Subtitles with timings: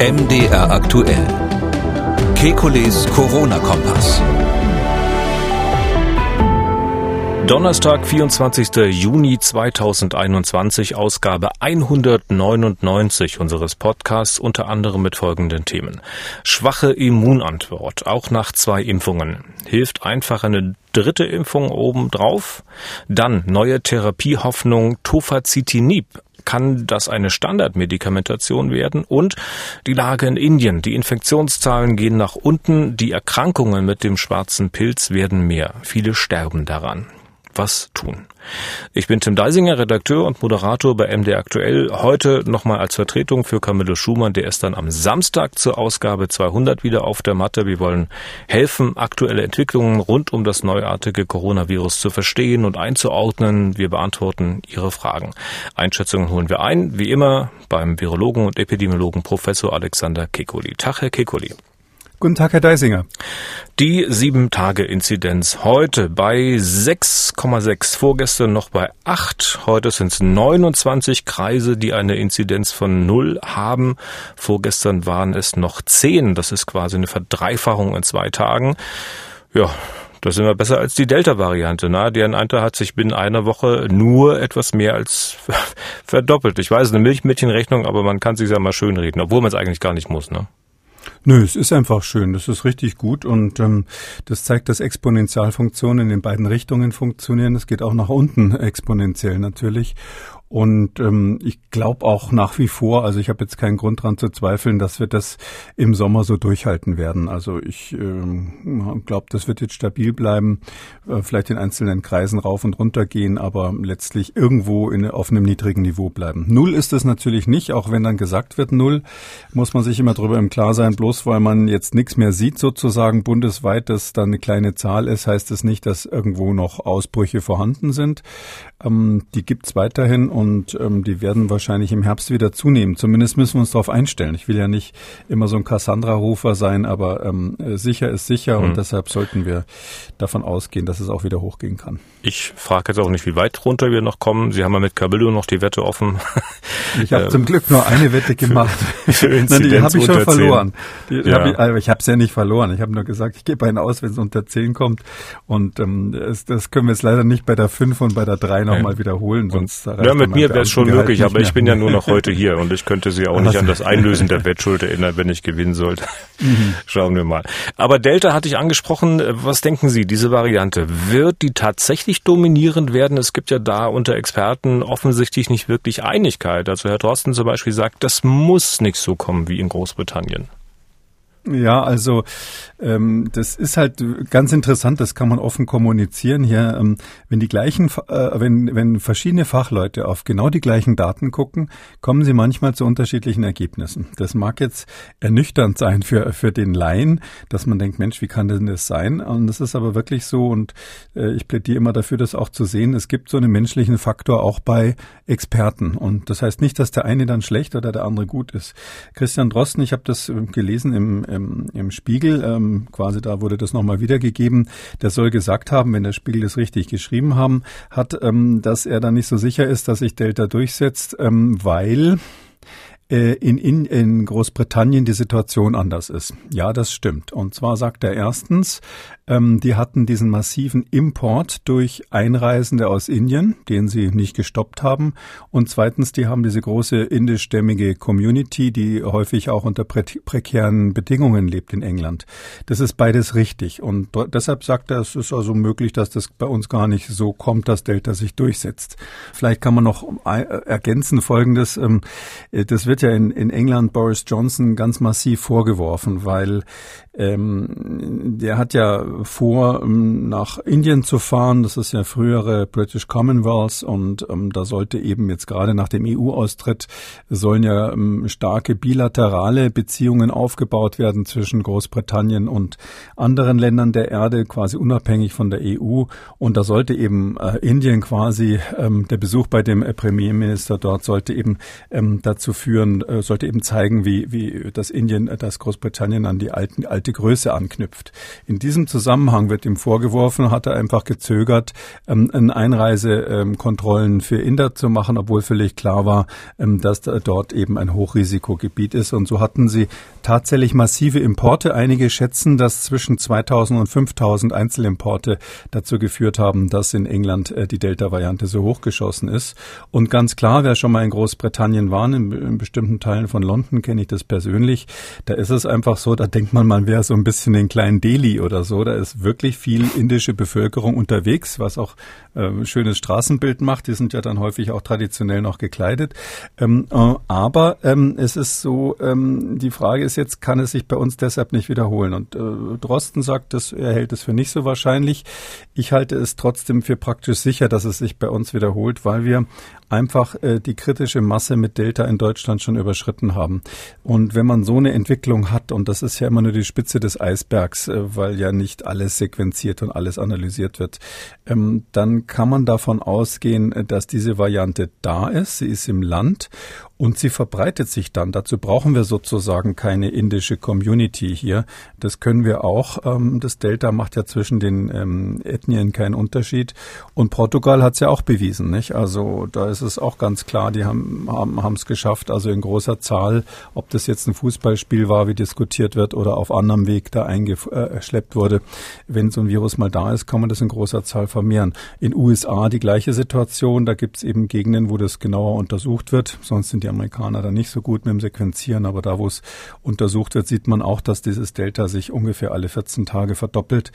[0.00, 1.24] MDR aktuell.
[2.34, 4.20] Kekules Corona-Kompass.
[7.46, 8.90] Donnerstag, 24.
[8.90, 16.00] Juni 2021, Ausgabe 199 unseres Podcasts, unter anderem mit folgenden Themen.
[16.42, 19.44] Schwache Immunantwort, auch nach zwei Impfungen.
[19.64, 22.64] Hilft einfach eine dritte Impfung obendrauf?
[23.08, 26.06] Dann neue Therapiehoffnung Tofacitinib
[26.44, 29.36] kann das eine Standardmedikamentation werden und
[29.86, 30.82] die Lage in Indien.
[30.82, 35.74] Die Infektionszahlen gehen nach unten, die Erkrankungen mit dem schwarzen Pilz werden mehr.
[35.82, 37.06] Viele sterben daran
[37.56, 38.26] was tun.
[38.92, 41.90] Ich bin Tim Deisinger, Redakteur und Moderator bei MD Aktuell.
[41.92, 44.32] Heute nochmal als Vertretung für Camillo Schumann.
[44.32, 47.66] Der ist dann am Samstag zur Ausgabe 200 wieder auf der Matte.
[47.66, 48.08] Wir wollen
[48.48, 53.78] helfen, aktuelle Entwicklungen rund um das neuartige Coronavirus zu verstehen und einzuordnen.
[53.78, 55.30] Wir beantworten Ihre Fragen.
[55.74, 60.74] Einschätzungen holen wir ein, wie immer, beim Virologen und Epidemiologen Professor Alexander Kekoli.
[60.76, 61.54] Tag, Herr Kekoli.
[62.24, 63.04] Guten Tag, Herr Deisinger.
[63.78, 69.60] Die 7-Tage-Inzidenz heute bei 6,6, vorgestern noch bei 8.
[69.66, 73.96] Heute sind es 29 Kreise, die eine Inzidenz von 0 haben.
[74.36, 76.34] Vorgestern waren es noch 10.
[76.34, 78.74] Das ist quasi eine Verdreifachung in zwei Tagen.
[79.52, 79.68] Ja,
[80.22, 81.90] das sind wir besser als die Delta-Variante.
[81.90, 82.10] Ne?
[82.10, 85.36] Deren Anteil hat sich binnen einer Woche nur etwas mehr als
[86.06, 86.58] verdoppelt.
[86.58, 89.80] Ich weiß, eine Milchmädchenrechnung, aber man kann sich ja mal schönreden, obwohl man es eigentlich
[89.80, 90.30] gar nicht muss.
[90.30, 90.46] Ne?
[91.24, 92.32] Nö, es ist einfach schön.
[92.32, 93.86] Das ist richtig gut und ähm,
[94.24, 97.54] das zeigt, dass Exponentialfunktionen in beiden Richtungen funktionieren.
[97.56, 99.94] Es geht auch nach unten exponentiell natürlich.
[100.54, 104.18] Und ähm, ich glaube auch nach wie vor, also ich habe jetzt keinen Grund dran
[104.18, 105.36] zu zweifeln, dass wir das
[105.74, 107.28] im Sommer so durchhalten werden.
[107.28, 110.60] Also ich ähm, glaube, das wird jetzt stabil bleiben,
[111.08, 115.42] äh, vielleicht in einzelnen Kreisen rauf und runter gehen, aber letztlich irgendwo in, auf einem
[115.42, 116.44] niedrigen Niveau bleiben.
[116.46, 119.02] Null ist es natürlich nicht, auch wenn dann gesagt wird Null,
[119.54, 122.60] muss man sich immer drüber im Klar sein, bloß weil man jetzt nichts mehr sieht
[122.60, 126.78] sozusagen bundesweit, dass da eine kleine Zahl ist, heißt es das nicht, dass irgendwo noch
[126.78, 128.22] Ausbrüche vorhanden sind.
[128.84, 130.43] Ähm, die gibt's weiterhin und
[130.78, 132.96] ähm, die werden wahrscheinlich im Herbst wieder zunehmen.
[132.96, 134.34] Zumindest müssen wir uns darauf einstellen.
[134.34, 134.94] Ich will ja nicht
[135.28, 138.64] immer so ein Cassandra-Rufer sein, aber ähm, sicher ist sicher mhm.
[138.64, 139.64] und deshalb sollten wir
[140.18, 142.00] davon ausgehen, dass es auch wieder hochgehen kann.
[142.22, 144.52] Ich frage jetzt auch nicht, wie weit runter wir noch kommen.
[144.52, 146.18] Sie haben ja mit Cabildo noch die Wette offen.
[147.02, 148.78] Ich habe zum Glück nur eine Wette gemacht.
[149.06, 150.72] Für, für Nein, die habe ich schon verloren.
[151.10, 151.40] Die, ja.
[151.40, 152.72] hab ich also ich habe es ja nicht verloren.
[152.72, 155.00] Ich habe nur gesagt, ich gebe einen aus, wenn es unter 10 kommt.
[155.46, 158.36] Und ähm, das, das können wir jetzt leider nicht bei der 5 und bei der
[158.36, 158.98] 3 nochmal ja.
[158.98, 159.50] wiederholen.
[159.50, 162.32] Sonst ja, mit mir wäre es schon möglich, aber ich bin ja nur noch heute
[162.32, 165.42] hier und ich könnte Sie auch nicht an das Einlösen der Wettschuld erinnern, wenn ich
[165.42, 166.04] gewinnen sollte.
[166.40, 166.74] Mhm.
[166.86, 167.42] Schauen wir mal.
[167.76, 169.22] Aber Delta hatte ich angesprochen.
[169.26, 173.18] Was denken Sie, diese Variante, wird die tatsächlich dominierend werden?
[173.18, 176.68] Es gibt ja da unter Experten offensichtlich nicht wirklich Einigkeit.
[176.68, 180.48] Also Herr Drosten zum Beispiel sagt, das muss nicht so kommen wie in Großbritannien.
[181.46, 182.24] Ja, also
[182.80, 186.78] ähm, das ist halt ganz interessant, das kann man offen kommunizieren hier.
[186.80, 186.96] Ähm,
[187.28, 192.24] wenn die gleichen, äh, wenn, wenn verschiedene Fachleute auf genau die gleichen Daten gucken, kommen
[192.24, 194.06] sie manchmal zu unterschiedlichen Ergebnissen.
[194.16, 194.88] Das mag jetzt
[195.20, 199.20] ernüchternd sein für, für den Laien, dass man denkt, Mensch, wie kann denn das sein?
[199.20, 200.72] Und das ist aber wirklich so und
[201.14, 202.94] äh, ich plädiere immer dafür, das auch zu sehen.
[202.94, 204.96] Es gibt so einen menschlichen Faktor auch bei
[205.26, 205.98] Experten.
[205.98, 208.74] Und das heißt nicht, dass der eine dann schlecht oder der andere gut ist.
[209.12, 213.56] Christian Drosten, ich habe das äh, gelesen im im, im Spiegel, ähm, quasi da wurde
[213.56, 214.68] das nochmal wiedergegeben,
[215.02, 219.00] der soll gesagt haben, wenn der Spiegel das richtig geschrieben haben, hat, ähm, dass er
[219.00, 222.18] da nicht so sicher ist, dass sich Delta durchsetzt, ähm, weil
[223.10, 226.34] äh, in, in, in Großbritannien die Situation anders ist.
[226.50, 227.32] Ja, das stimmt.
[227.32, 228.80] Und zwar sagt er erstens,
[229.26, 235.14] ähm, die hatten diesen massiven Import durch Einreisende aus Indien, den sie nicht gestoppt haben.
[235.50, 241.48] Und zweitens, die haben diese große indischstämmige Community, die häufig auch unter prä prekären Bedingungen
[241.48, 242.26] lebt in England.
[242.66, 243.82] Das ist beides richtig.
[243.82, 247.32] Und deshalb sagt er, es ist also möglich, dass das bei uns gar nicht so
[247.32, 248.96] kommt, dass Delta sich durchsetzt.
[249.32, 251.78] Vielleicht kann man noch äh, ergänzen Folgendes.
[251.78, 252.02] Ähm,
[252.50, 256.64] äh, das wird ja in, in England Boris Johnson ganz massiv vorgeworfen, weil
[257.16, 261.62] ähm, der hat ja vor, ähm, nach Indien zu fahren.
[261.62, 266.04] Das ist ja frühere British Commonwealth und ähm, da sollte eben jetzt gerade nach dem
[266.06, 266.86] EU-Austritt
[267.28, 272.76] sollen ja ähm, starke bilaterale Beziehungen aufgebaut werden zwischen Großbritannien und
[273.16, 276.04] anderen Ländern der Erde, quasi unabhängig von der EU.
[276.38, 281.04] Und da sollte eben äh, Indien quasi, ähm, der Besuch bei dem äh, Premierminister dort
[281.04, 281.58] sollte eben
[281.90, 286.38] ähm, dazu führen, äh, sollte eben zeigen, wie, wie das Indien, äh, das Großbritannien an
[286.38, 288.12] die alten, alte Größe anknüpft.
[288.46, 291.74] In diesem Zusammenhang Zusammenhang wird ihm vorgeworfen, hat er einfach gezögert,
[292.08, 296.26] ähm, Einreisekontrollen für Inder zu machen, obwohl völlig klar war,
[296.58, 299.12] ähm, dass dort eben ein Hochrisikogebiet ist.
[299.12, 299.88] Und so hatten sie
[300.22, 301.74] tatsächlich massive Importe.
[301.74, 305.38] Einige schätzen, dass zwischen 2000 und 5000 Einzelimporte
[305.70, 309.54] dazu geführt haben, dass in England äh, die Delta-Variante so hochgeschossen ist.
[309.90, 313.82] Und ganz klar, wer schon mal in Großbritannien war, in, in bestimmten Teilen von London
[313.82, 314.86] kenne ich das persönlich,
[315.26, 318.00] da ist es einfach so, da denkt man, man wäre so ein bisschen in kleinen
[318.00, 318.82] Delhi oder so.
[318.82, 321.96] Da ist wirklich viel indische Bevölkerung unterwegs, was auch
[322.34, 323.86] äh, schönes Straßenbild macht.
[323.86, 326.14] Die sind ja dann häufig auch traditionell noch gekleidet.
[326.58, 330.86] Ähm, äh, aber ähm, es ist so, ähm, die Frage ist jetzt, kann es sich
[330.86, 332.12] bei uns deshalb nicht wiederholen?
[332.12, 335.24] Und äh, Drosten sagt, dass er hält es für nicht so wahrscheinlich.
[335.74, 339.46] Ich halte es trotzdem für praktisch sicher, dass es sich bei uns wiederholt, weil wir
[339.94, 343.62] einfach äh, die kritische Masse mit Delta in Deutschland schon überschritten haben.
[344.02, 347.00] Und wenn man so eine Entwicklung hat, und das ist ja immer nur die Spitze
[347.00, 350.98] des Eisbergs, äh, weil ja nicht alles sequenziert und alles analysiert wird,
[351.46, 355.58] ähm, dann kann man davon ausgehen, äh, dass diese Variante da ist.
[355.58, 356.50] Sie ist im Land
[356.96, 358.30] und sie verbreitet sich dann.
[358.30, 361.64] Dazu brauchen wir sozusagen keine indische Community hier.
[361.98, 362.98] Das können wir auch.
[363.04, 366.72] Ähm, das Delta macht ja zwischen den ähm, Ethnien keinen Unterschied.
[367.14, 368.94] Und Portugal hat es ja auch bewiesen, nicht?
[368.94, 373.00] Also da ist es auch ganz klar, die haben haben es geschafft, also in großer
[373.00, 373.44] Zahl,
[373.74, 378.36] ob das jetzt ein Fußballspiel war, wie diskutiert wird, oder auf anderem Weg da eingeschleppt
[378.36, 378.60] wurde.
[379.08, 381.74] Wenn so ein Virus mal da ist, kann man das in großer Zahl vermehren.
[381.98, 383.84] In USA die gleiche Situation.
[383.84, 386.38] Da gibt es eben Gegenden, wo das genauer untersucht wird.
[386.42, 389.42] Sonst sind die Amerikaner da nicht so gut mit dem Sequenzieren, aber da, wo es
[389.82, 393.90] untersucht wird, sieht man auch, dass dieses Delta sich ungefähr alle 14 Tage verdoppelt.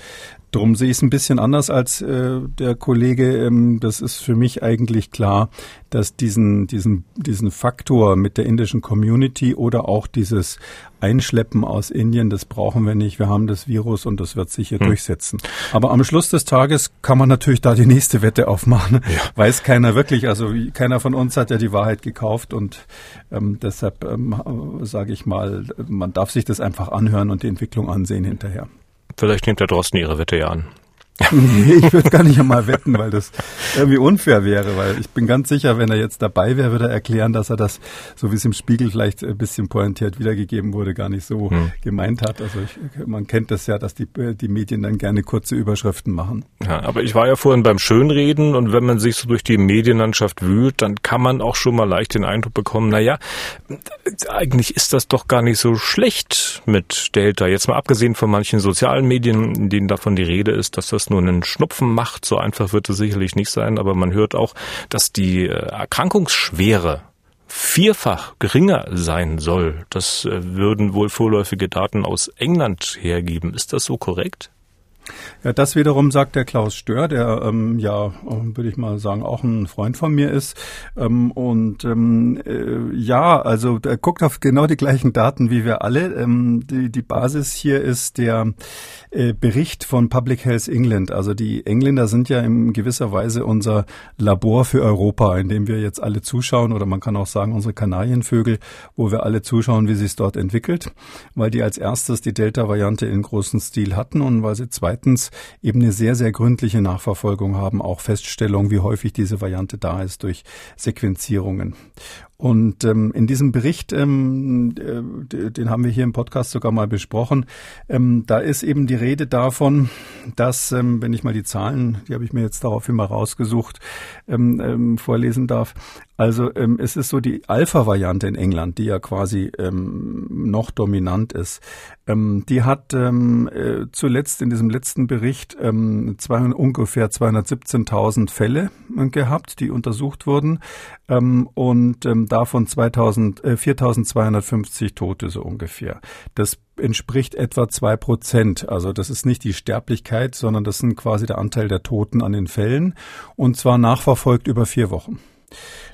[0.52, 3.46] Drum sehe ich es ein bisschen anders als äh, der Kollege.
[3.46, 5.50] Ähm, das ist für mich eigentlich klar,
[5.90, 10.60] dass diesen, diesen, diesen Faktor mit der indischen Community oder auch dieses
[11.02, 13.20] Einschleppen aus Indien, das brauchen wir nicht.
[13.20, 14.88] Wir haben das Virus und das wird sich hier hm.
[14.88, 15.40] durchsetzen.
[15.72, 19.02] Aber am Schluss des Tages kann man natürlich da die nächste Wette aufmachen.
[19.10, 19.22] Ja.
[19.36, 20.28] Weiß keiner wirklich.
[20.28, 22.86] Also keiner von uns hat ja die Wahrheit gekauft und
[23.32, 27.90] ähm, deshalb ähm, sage ich mal, man darf sich das einfach anhören und die Entwicklung
[27.90, 28.68] ansehen hinterher.
[29.18, 30.66] Vielleicht nimmt der Drosten Ihre Wette ja an.
[31.32, 33.32] Nee, ich würde gar nicht einmal wetten, weil das
[33.78, 36.92] irgendwie unfair wäre, weil ich bin ganz sicher, wenn er jetzt dabei wäre, würde er
[36.92, 37.80] erklären, dass er das,
[38.16, 41.72] so wie es im Spiegel vielleicht ein bisschen pointiert wiedergegeben wurde, gar nicht so hm.
[41.82, 42.42] gemeint hat.
[42.42, 46.46] Also ich, man kennt das ja, dass die, die Medien dann gerne kurze Überschriften machen.
[46.64, 49.58] Ja, aber ich war ja vorhin beim Schönreden und wenn man sich so durch die
[49.58, 53.20] Medienlandschaft wühlt, dann kann man auch schon mal leicht den Eindruck bekommen, na ja,
[54.30, 57.48] eigentlich ist das doch gar nicht so schlecht mit Delta.
[57.48, 61.09] Jetzt mal abgesehen von manchen sozialen Medien, in denen davon die Rede ist, dass das
[61.10, 62.26] nur einen Schnupfen macht.
[62.26, 64.54] So einfach wird es sicherlich nicht sein, aber man hört auch,
[64.90, 67.02] dass die äh, Erkrankungsschwere
[67.48, 69.86] vierfach geringer sein soll.
[69.90, 73.54] Das äh, würden wohl vorläufige Daten aus England hergeben.
[73.54, 74.52] Ist das so korrekt?
[75.44, 79.44] Ja, das wiederum sagt der Klaus Stör, der ähm, ja, würde ich mal sagen, auch
[79.44, 80.58] ein Freund von mir ist.
[80.98, 85.84] Ähm, und ähm, äh, ja, also er guckt auf genau die gleichen Daten wie wir
[85.84, 86.14] alle.
[86.16, 88.54] Ähm, die, die Basis hier ist der
[89.12, 91.12] äh, Bericht von Public Health England.
[91.12, 93.86] Also die Engländer sind ja in gewisser Weise unser
[94.18, 97.74] Labor für Europa, in dem wir jetzt alle zuschauen, oder man kann auch sagen, unsere
[97.74, 98.60] Kanarienvögel,
[98.96, 100.92] wo wir alle zuschauen, wie sich es dort entwickelt,
[101.36, 104.70] weil die als erstes die Delta-Variante in großen Stil hatten und weil sie
[105.00, 105.32] zweitens
[105.62, 110.24] eben eine sehr, sehr gründliche Nachverfolgung haben, auch Feststellung, wie häufig diese Variante da ist
[110.24, 110.44] durch
[110.76, 111.76] Sequenzierungen.
[112.42, 116.88] Und ähm, in diesem Bericht, ähm, äh, den haben wir hier im Podcast sogar mal
[116.88, 117.46] besprochen,
[117.90, 119.90] ähm, da ist eben die Rede davon,
[120.38, 123.82] dass, ähm, wenn ich mal die Zahlen, die habe ich mir jetzt daraufhin mal rausgesucht,
[124.30, 125.74] ähm, ähm, vorlesen darf.
[126.16, 131.34] Also ähm, es ist so die Alpha-Variante in England, die ja quasi ähm, noch dominant
[131.34, 131.62] ist.
[132.08, 138.72] Ähm, die hat ähm, äh, zuletzt in diesem letzten Bericht ähm, zwei, ungefähr 217.000 Fälle
[138.98, 140.60] äh, gehabt, die untersucht wurden.
[141.10, 146.00] Ähm, und ähm, davon 2000, äh, 4.250 Tote so ungefähr.
[146.36, 148.70] Das entspricht etwa zwei Prozent.
[148.70, 152.32] Also das ist nicht die Sterblichkeit, sondern das sind quasi der Anteil der Toten an
[152.32, 152.94] den Fällen
[153.36, 155.20] und zwar nachverfolgt über vier Wochen.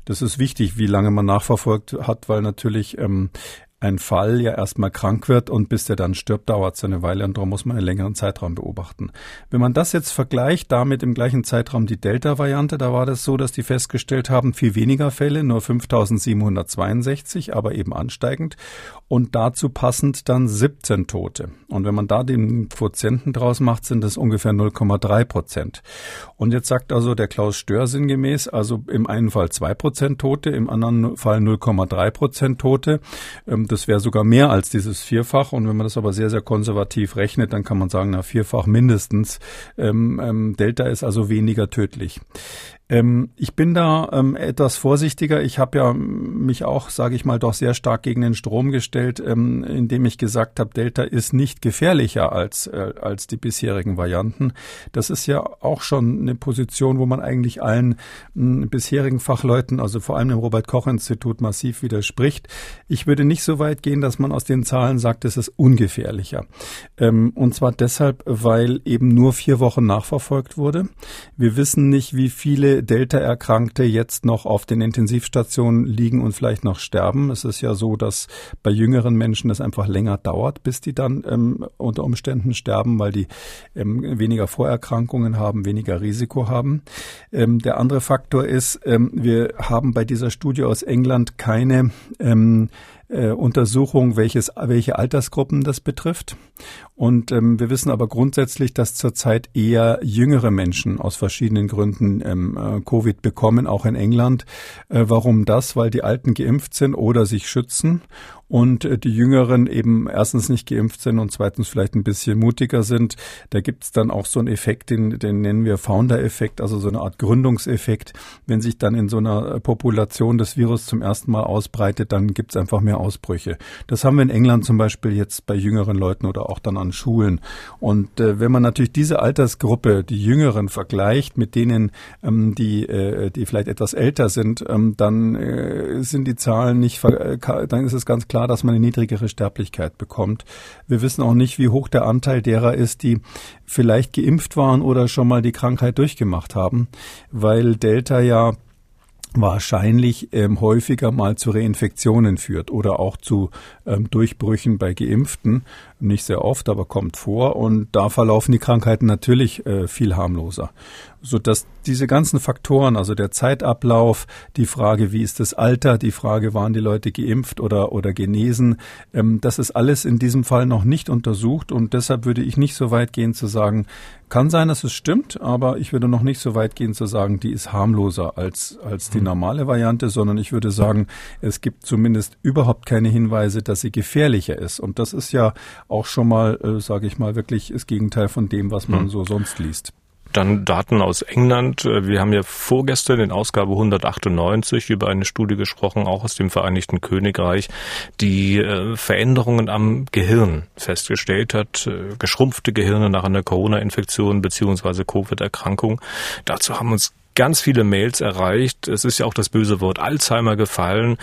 [0.03, 3.29] Das ist wichtig, wie lange man nachverfolgt hat, weil natürlich ähm,
[3.79, 7.25] ein Fall ja erstmal krank wird und bis der dann stirbt, dauert es eine Weile
[7.25, 9.11] und darum muss man einen längeren Zeitraum beobachten.
[9.49, 13.37] Wenn man das jetzt vergleicht, damit im gleichen Zeitraum die Delta-Variante, da war das so,
[13.37, 18.55] dass die festgestellt haben, viel weniger Fälle, nur 5762, aber eben ansteigend
[19.07, 21.49] und dazu passend dann 17 Tote.
[21.67, 25.83] Und wenn man da den Quotienten draus macht, sind das ungefähr 0,3 Prozent.
[26.37, 30.49] Und jetzt sagt also der Klaus Stör sinngemäß, also im einen Fall zwei Prozent Tote,
[30.49, 32.99] im anderen Fall 0,3 Prozent Tote.
[33.47, 35.51] Ähm, das wäre sogar mehr als dieses Vierfach.
[35.51, 38.65] Und wenn man das aber sehr, sehr konservativ rechnet, dann kann man sagen, na, Vierfach
[38.65, 39.39] mindestens.
[39.77, 42.21] Ähm, ähm, Delta ist also weniger tödlich.
[42.87, 45.41] Ich bin da etwas vorsichtiger.
[45.41, 48.94] Ich habe ja mich auch, sage ich mal, doch sehr stark gegen den Strom gestellt,
[48.95, 54.53] ähm, indem ich gesagt habe, Delta ist nicht gefährlicher als, äh, als die bisherigen Varianten.
[54.91, 57.95] Das ist ja auch schon eine Position, wo man eigentlich allen
[58.33, 62.47] mh, bisherigen Fachleuten, also vor allem im Robert-Koch-Institut, massiv widerspricht.
[62.87, 66.45] Ich würde nicht so weit gehen, dass man aus den Zahlen sagt, es ist ungefährlicher.
[66.97, 70.87] Ähm, und zwar deshalb, weil eben nur vier Wochen nachverfolgt wurde.
[71.35, 76.79] Wir wissen nicht, wie viele Delta-Erkrankte jetzt noch auf den Intensivstationen liegen und vielleicht noch
[76.79, 77.29] sterben.
[77.31, 78.27] Es ist ja so, dass
[78.63, 83.11] bei jüngeren Menschen das einfach länger dauert, bis die dann ähm, unter Umständen sterben, weil
[83.11, 83.27] die
[83.75, 86.83] ähm, weniger Vorerkrankungen haben, weniger Risiko haben.
[87.31, 91.89] Ähm, der andere Faktor ist, ähm, wir haben bei dieser Studie aus England keine
[92.19, 92.69] ähm,
[93.07, 96.37] äh, Untersuchung, welches, welche Altersgruppen das betrifft.
[96.95, 102.57] Und ähm, wir wissen aber grundsätzlich, dass zurzeit eher jüngere Menschen aus verschiedenen Gründen ähm,
[102.57, 104.45] äh, Covid bekommen, auch in England.
[104.89, 105.75] Äh, warum das?
[105.75, 108.01] Weil die Alten geimpft sind oder sich schützen
[108.47, 112.83] und äh, die Jüngeren eben erstens nicht geimpft sind und zweitens vielleicht ein bisschen mutiger
[112.83, 113.15] sind.
[113.49, 116.87] Da gibt es dann auch so einen Effekt, den, den nennen wir Founder-Effekt, also so
[116.87, 118.13] eine Art Gründungseffekt.
[118.45, 122.51] Wenn sich dann in so einer Population das Virus zum ersten Mal ausbreitet, dann gibt
[122.51, 123.57] es einfach mehr Ausbrüche.
[123.87, 126.91] Das haben wir in England zum Beispiel jetzt bei jüngeren Leuten oder auch dann an
[126.91, 127.41] Schulen.
[127.79, 131.91] Und äh, wenn man natürlich diese Altersgruppe, die Jüngeren, vergleicht mit denen,
[132.23, 137.03] ähm, die, äh, die vielleicht etwas älter sind, ähm, dann äh, sind die Zahlen nicht,
[137.03, 137.37] äh,
[137.67, 140.45] dann ist es ganz klar, klar, dass man eine niedrigere Sterblichkeit bekommt.
[140.87, 143.19] Wir wissen auch nicht, wie hoch der Anteil derer ist, die
[143.65, 146.87] vielleicht geimpft waren oder schon mal die Krankheit durchgemacht haben,
[147.31, 148.53] weil Delta ja
[149.41, 153.49] wahrscheinlich ähm, häufiger mal zu Reinfektionen führt oder auch zu
[153.85, 155.63] ähm, Durchbrüchen bei Geimpften.
[155.99, 157.55] Nicht sehr oft, aber kommt vor.
[157.55, 160.71] Und da verlaufen die Krankheiten natürlich äh, viel harmloser
[161.25, 164.27] so dass diese ganzen Faktoren, also der Zeitablauf,
[164.57, 168.77] die Frage, wie ist das Alter, die Frage, waren die Leute geimpft oder, oder genesen,
[169.13, 172.75] ähm, das ist alles in diesem Fall noch nicht untersucht und deshalb würde ich nicht
[172.75, 173.87] so weit gehen zu sagen,
[174.29, 177.39] kann sein, dass es stimmt, aber ich würde noch nicht so weit gehen zu sagen,
[177.39, 179.25] die ist harmloser als, als die hm.
[179.25, 181.07] normale Variante, sondern ich würde sagen,
[181.41, 184.79] es gibt zumindest überhaupt keine Hinweise, dass sie gefährlicher ist.
[184.79, 185.53] Und das ist ja
[185.87, 189.09] auch schon mal, äh, sage ich mal, wirklich das Gegenteil von dem, was man hm.
[189.09, 189.93] so sonst liest.
[190.35, 191.85] Dann Daten aus England.
[191.85, 196.99] Wir haben ja vorgestern in Ausgabe 198 über eine Studie gesprochen, auch aus dem Vereinigten
[196.99, 197.69] Königreich,
[198.19, 206.01] die äh, Veränderungen am Gehirn festgestellt hat, äh, geschrumpfte Gehirne nach einer Corona-Infektion beziehungsweise Covid-Erkrankung.
[206.43, 208.87] Dazu haben uns ganz viele Mails erreicht.
[208.87, 211.17] Es ist ja auch das böse Wort Alzheimer gefallen.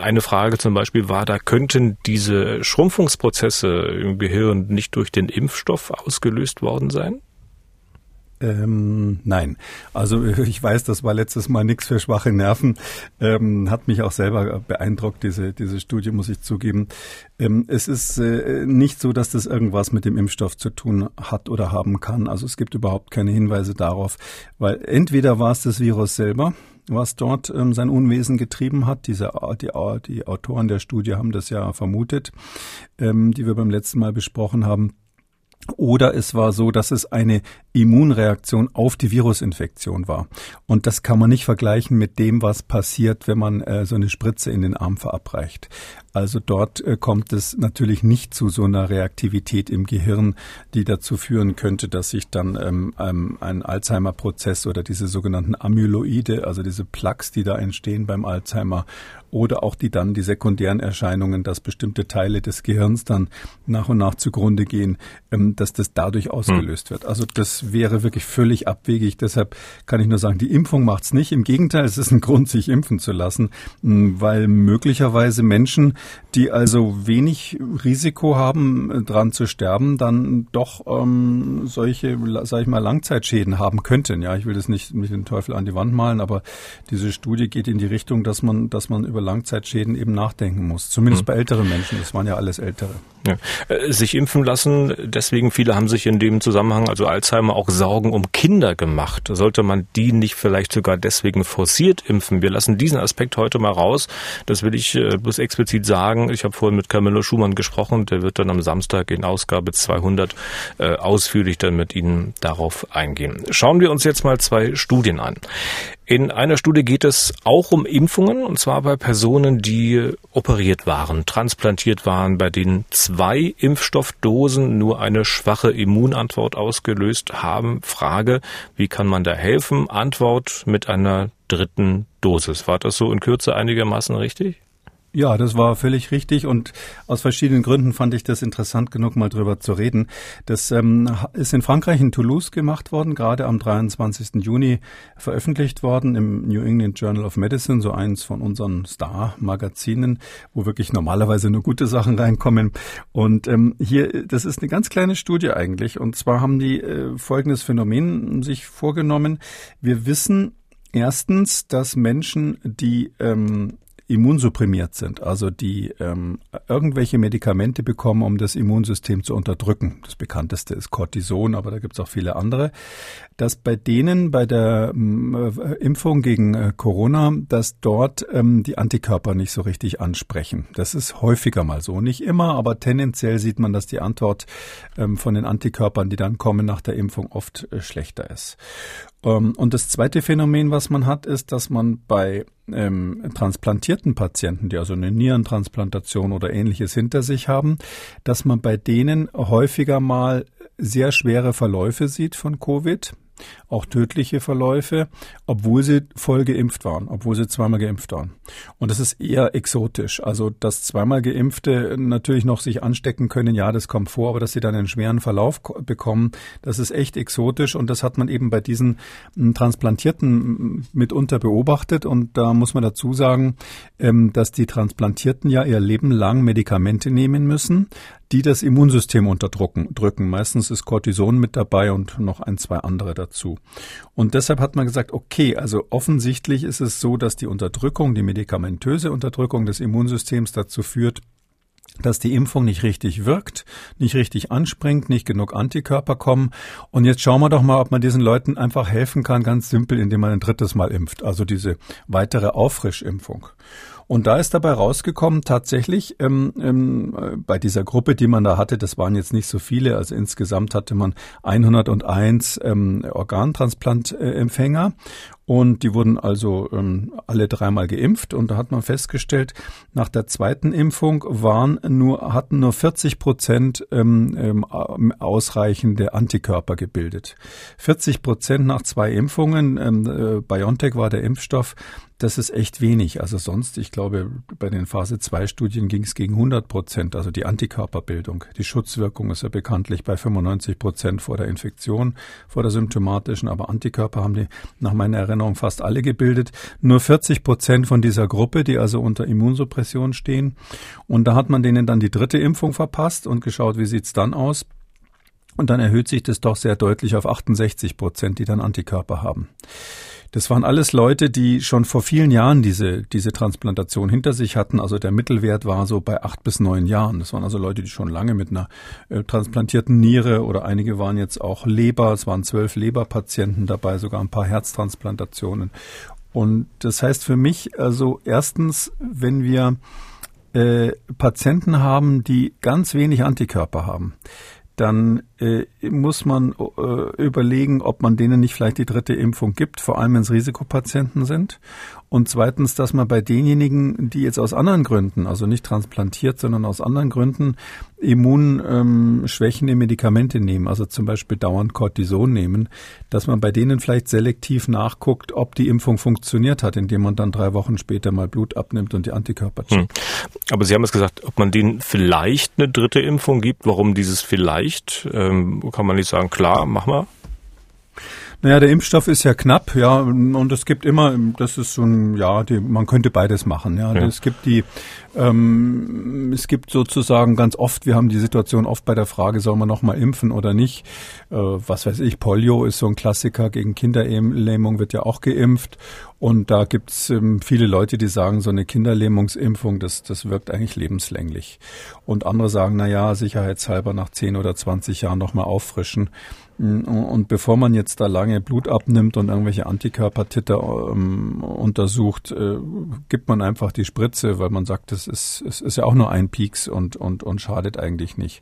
[0.00, 5.90] Eine Frage zum Beispiel war, da könnten diese Schrumpfungsprozesse im Gehirn nicht durch den Impfstoff
[5.90, 7.20] ausgelöst worden sein?
[8.40, 9.56] Ähm, nein,
[9.94, 12.76] also ich weiß, das war letztes Mal nichts für schwache Nerven.
[13.20, 16.88] Ähm, hat mich auch selber beeindruckt, diese, diese Studie, muss ich zugeben.
[17.38, 21.48] Ähm, es ist äh, nicht so, dass das irgendwas mit dem Impfstoff zu tun hat
[21.48, 22.28] oder haben kann.
[22.28, 24.16] Also es gibt überhaupt keine Hinweise darauf,
[24.58, 26.52] weil entweder war es das Virus selber,
[26.88, 29.06] was dort ähm, sein Unwesen getrieben hat.
[29.06, 29.70] Diese, die,
[30.06, 32.32] die Autoren der Studie haben das ja vermutet,
[32.98, 34.92] ähm, die wir beim letzten Mal besprochen haben.
[35.76, 37.42] Oder es war so, dass es eine
[37.76, 40.28] Immunreaktion auf die Virusinfektion war.
[40.66, 44.08] Und das kann man nicht vergleichen mit dem, was passiert, wenn man äh, so eine
[44.08, 45.68] Spritze in den Arm verabreicht.
[46.16, 50.34] Also dort äh, kommt es natürlich nicht zu so einer Reaktivität im Gehirn,
[50.72, 56.46] die dazu führen könnte, dass sich dann ähm, ähm, ein Alzheimer-Prozess oder diese sogenannten Amyloide,
[56.46, 58.86] also diese Plaques, die da entstehen beim Alzheimer,
[59.30, 63.28] oder auch die dann die sekundären Erscheinungen, dass bestimmte Teile des Gehirns dann
[63.66, 64.96] nach und nach zugrunde gehen,
[65.30, 66.94] ähm, dass das dadurch ausgelöst hm.
[66.94, 67.04] wird.
[67.04, 69.16] Also das wäre wirklich völlig abwegig.
[69.16, 69.56] Deshalb
[69.86, 71.32] kann ich nur sagen, die Impfung macht's nicht.
[71.32, 73.50] Im Gegenteil, es ist ein Grund, sich impfen zu lassen,
[73.82, 75.94] weil möglicherweise Menschen,
[76.34, 82.68] die also wenig Risiko haben, äh, dran zu sterben, dann doch ähm, solche, sage ich
[82.68, 84.22] mal, Langzeitschäden haben könnten.
[84.22, 86.42] Ja, ich will das nicht mit dem Teufel an die Wand malen, aber
[86.90, 90.90] diese Studie geht in die Richtung, dass man, dass man über Langzeitschäden eben nachdenken muss.
[90.90, 91.26] Zumindest mhm.
[91.26, 91.98] bei älteren Menschen.
[91.98, 92.94] Das waren ja alles Ältere.
[93.26, 93.36] Ja.
[93.68, 98.12] Äh, sich impfen lassen, deswegen viele haben sich in dem Zusammenhang, also Alzheimer, auch Sorgen
[98.12, 99.28] um Kinder gemacht.
[99.32, 102.42] Sollte man die nicht vielleicht sogar deswegen forciert impfen?
[102.42, 104.08] Wir lassen diesen Aspekt heute mal raus.
[104.44, 106.30] Das will ich äh, bloß explizit sagen.
[106.30, 108.06] Ich habe vorhin mit Camillo Schumann gesprochen.
[108.06, 110.34] Der wird dann am Samstag in Ausgabe 200
[110.78, 113.44] äh, ausführlich dann mit Ihnen darauf eingehen.
[113.50, 115.36] Schauen wir uns jetzt mal zwei Studien an.
[116.08, 121.26] In einer Studie geht es auch um Impfungen, und zwar bei Personen, die operiert waren,
[121.26, 127.80] transplantiert waren, bei denen zwei Impfstoffdosen nur eine schwache Immunantwort ausgelöst haben.
[127.82, 128.40] Frage,
[128.76, 129.90] wie kann man da helfen?
[129.90, 132.68] Antwort mit einer dritten Dosis.
[132.68, 134.60] War das so in Kürze einigermaßen richtig?
[135.16, 136.74] Ja, das war völlig richtig und
[137.06, 140.08] aus verschiedenen Gründen fand ich das interessant genug, mal drüber zu reden.
[140.44, 144.44] Das ähm, ist in Frankreich in Toulouse gemacht worden, gerade am 23.
[144.44, 144.80] Juni
[145.16, 150.18] veröffentlicht worden im New England Journal of Medicine, so eins von unseren Star-Magazinen,
[150.52, 152.72] wo wirklich normalerweise nur gute Sachen reinkommen.
[153.12, 155.98] Und ähm, hier, das ist eine ganz kleine Studie eigentlich.
[155.98, 159.38] Und zwar haben die äh, folgendes Phänomen sich vorgenommen.
[159.80, 160.56] Wir wissen
[160.92, 168.54] erstens, dass Menschen, die ähm, immunsupprimiert sind, also die ähm, irgendwelche Medikamente bekommen, um das
[168.54, 170.00] Immunsystem zu unterdrücken.
[170.04, 172.70] Das bekannteste ist Cortison, aber da gibt es auch viele andere.
[173.36, 179.34] Dass bei denen bei der äh, Impfung gegen äh, Corona, dass dort ähm, die Antikörper
[179.34, 180.68] nicht so richtig ansprechen.
[180.74, 182.00] Das ist häufiger mal so.
[182.00, 184.46] Nicht immer, aber tendenziell sieht man, dass die Antwort
[184.96, 188.56] ähm, von den Antikörpern, die dann kommen nach der Impfung, oft äh, schlechter ist.
[189.26, 194.68] Ähm, und das zweite Phänomen, was man hat, ist, dass man bei ähm, transplantierten Patienten,
[194.68, 197.76] die also eine Nierentransplantation oder ähnliches hinter sich haben,
[198.24, 200.46] dass man bei denen häufiger mal
[200.78, 203.14] sehr schwere Verläufe sieht von Covid
[203.68, 205.08] auch tödliche Verläufe,
[205.46, 208.32] obwohl sie voll geimpft waren, obwohl sie zweimal geimpft waren.
[208.78, 210.22] Und das ist eher exotisch.
[210.22, 214.52] Also, dass zweimal Geimpfte natürlich noch sich anstecken können, ja, das kommt vor, aber dass
[214.52, 218.50] sie dann einen schweren Verlauf bekommen, das ist echt exotisch und das hat man eben
[218.50, 218.98] bei diesen
[219.54, 222.06] Transplantierten mitunter beobachtet.
[222.06, 223.56] Und da muss man dazu sagen,
[223.98, 227.88] ähm, dass die Transplantierten ja ihr Leben lang Medikamente nehmen müssen,
[228.32, 229.94] die das Immunsystem unterdrücken.
[229.94, 230.28] Drücken.
[230.28, 233.58] Meistens ist Cortison mit dabei und noch ein, zwei andere dazu.
[234.14, 238.22] Und deshalb hat man gesagt, okay, also offensichtlich ist es so, dass die Unterdrückung, die
[238.22, 241.20] medikamentöse Unterdrückung des Immunsystems dazu führt,
[242.02, 243.64] dass die Impfung nicht richtig wirkt,
[243.98, 246.50] nicht richtig anspringt, nicht genug Antikörper kommen.
[246.90, 249.98] Und jetzt schauen wir doch mal, ob man diesen Leuten einfach helfen kann, ganz simpel,
[249.98, 251.22] indem man ein drittes Mal impft.
[251.22, 253.48] Also diese weitere Auffrischimpfung.
[254.08, 258.78] Und da ist dabei rausgekommen, tatsächlich ähm, ähm, bei dieser Gruppe, die man da hatte,
[258.78, 264.92] das waren jetzt nicht so viele, also insgesamt hatte man 101 ähm, Organtransplantempfänger
[265.46, 269.54] und die wurden also ähm, alle dreimal geimpft und da hat man festgestellt,
[269.94, 277.36] nach der zweiten Impfung waren nur, hatten nur 40 Prozent ähm, ähm, ausreichende Antikörper gebildet.
[277.78, 281.76] 40 Prozent nach zwei Impfungen, ähm, äh, BioNTech war der Impfstoff,
[282.18, 283.20] das ist echt wenig.
[283.20, 287.30] Also sonst, ich glaube, bei den Phase 2 Studien ging es gegen 100 Prozent, also
[287.30, 288.44] die Antikörperbildung.
[288.56, 292.14] Die Schutzwirkung ist ja bekanntlich bei 95 Prozent vor der Infektion,
[292.48, 294.48] vor der symptomatischen, aber Antikörper haben die
[294.80, 296.52] nach meiner Erinnerung fast alle gebildet.
[296.80, 300.56] Nur 40 Prozent von dieser Gruppe, die also unter Immunsuppression stehen.
[301.06, 304.34] Und da hat man denen dann die dritte Impfung verpasst und geschaut, wie sieht's dann
[304.34, 304.66] aus.
[305.56, 309.48] Und dann erhöht sich das doch sehr deutlich auf 68 Prozent, die dann Antikörper haben.
[310.36, 314.80] Das waren alles Leute, die schon vor vielen Jahren diese, diese Transplantation hinter sich hatten.
[314.80, 317.20] Also der Mittelwert war so bei acht bis neun Jahren.
[317.20, 318.68] Das waren also Leute, die schon lange mit einer
[319.08, 322.12] äh, transplantierten Niere oder einige waren jetzt auch Leber.
[322.12, 325.70] Es waren zwölf Leberpatienten dabei, sogar ein paar Herztransplantationen.
[326.34, 329.76] Und das heißt für mich, also erstens, wenn wir
[330.52, 334.12] äh, Patienten haben, die ganz wenig Antikörper haben,
[334.76, 339.80] dann äh, muss man äh, überlegen, ob man denen nicht vielleicht die dritte Impfung gibt,
[339.80, 341.60] vor allem wenn es Risikopatienten sind.
[342.08, 346.64] Und zweitens, dass man bei denjenigen, die jetzt aus anderen Gründen, also nicht transplantiert, sondern
[346.64, 347.56] aus anderen Gründen
[347.98, 352.68] immunschwächende ähm, Medikamente nehmen, also zum Beispiel dauernd Cortison nehmen,
[353.10, 357.32] dass man bei denen vielleicht selektiv nachguckt, ob die Impfung funktioniert hat, indem man dann
[357.32, 359.98] drei Wochen später mal Blut abnimmt und die Antikörper checkt.
[359.98, 360.32] Hm.
[360.52, 363.66] Aber Sie haben es gesagt, ob man denen vielleicht eine dritte Impfung gibt.
[363.66, 365.06] Warum dieses vielleicht?
[365.26, 367.06] Ähm, kann man nicht sagen, klar, mach mal.
[368.46, 372.16] Naja, der Impfstoff ist ja knapp, ja, und es gibt immer, das ist so ein,
[372.16, 373.92] ja, die, man könnte beides machen, ja.
[373.92, 374.06] ja.
[374.06, 374.62] Es gibt die,
[375.16, 379.56] ähm, es gibt sozusagen ganz oft, wir haben die Situation oft bei der Frage, soll
[379.56, 380.86] man nochmal impfen oder nicht?
[381.28, 385.76] Äh, was weiß ich, Polio ist so ein Klassiker, gegen Kinderlähmung wird ja auch geimpft.
[386.20, 390.76] Und da gibt's ähm, viele Leute, die sagen, so eine Kinderlähmungsimpfung, das, das wirkt eigentlich
[390.76, 391.58] lebenslänglich.
[392.06, 396.10] Und andere sagen, na ja, sicherheitshalber nach 10 oder 20 Jahren nochmal auffrischen.
[396.58, 400.58] Und bevor man jetzt da lange Blut abnimmt und irgendwelche Antikörpertitter
[400.90, 402.56] ähm, untersucht, äh,
[403.10, 406.10] gibt man einfach die Spritze, weil man sagt, es ist, es ist ja auch nur
[406.10, 408.40] ein Pieks und, und, und schadet eigentlich nicht.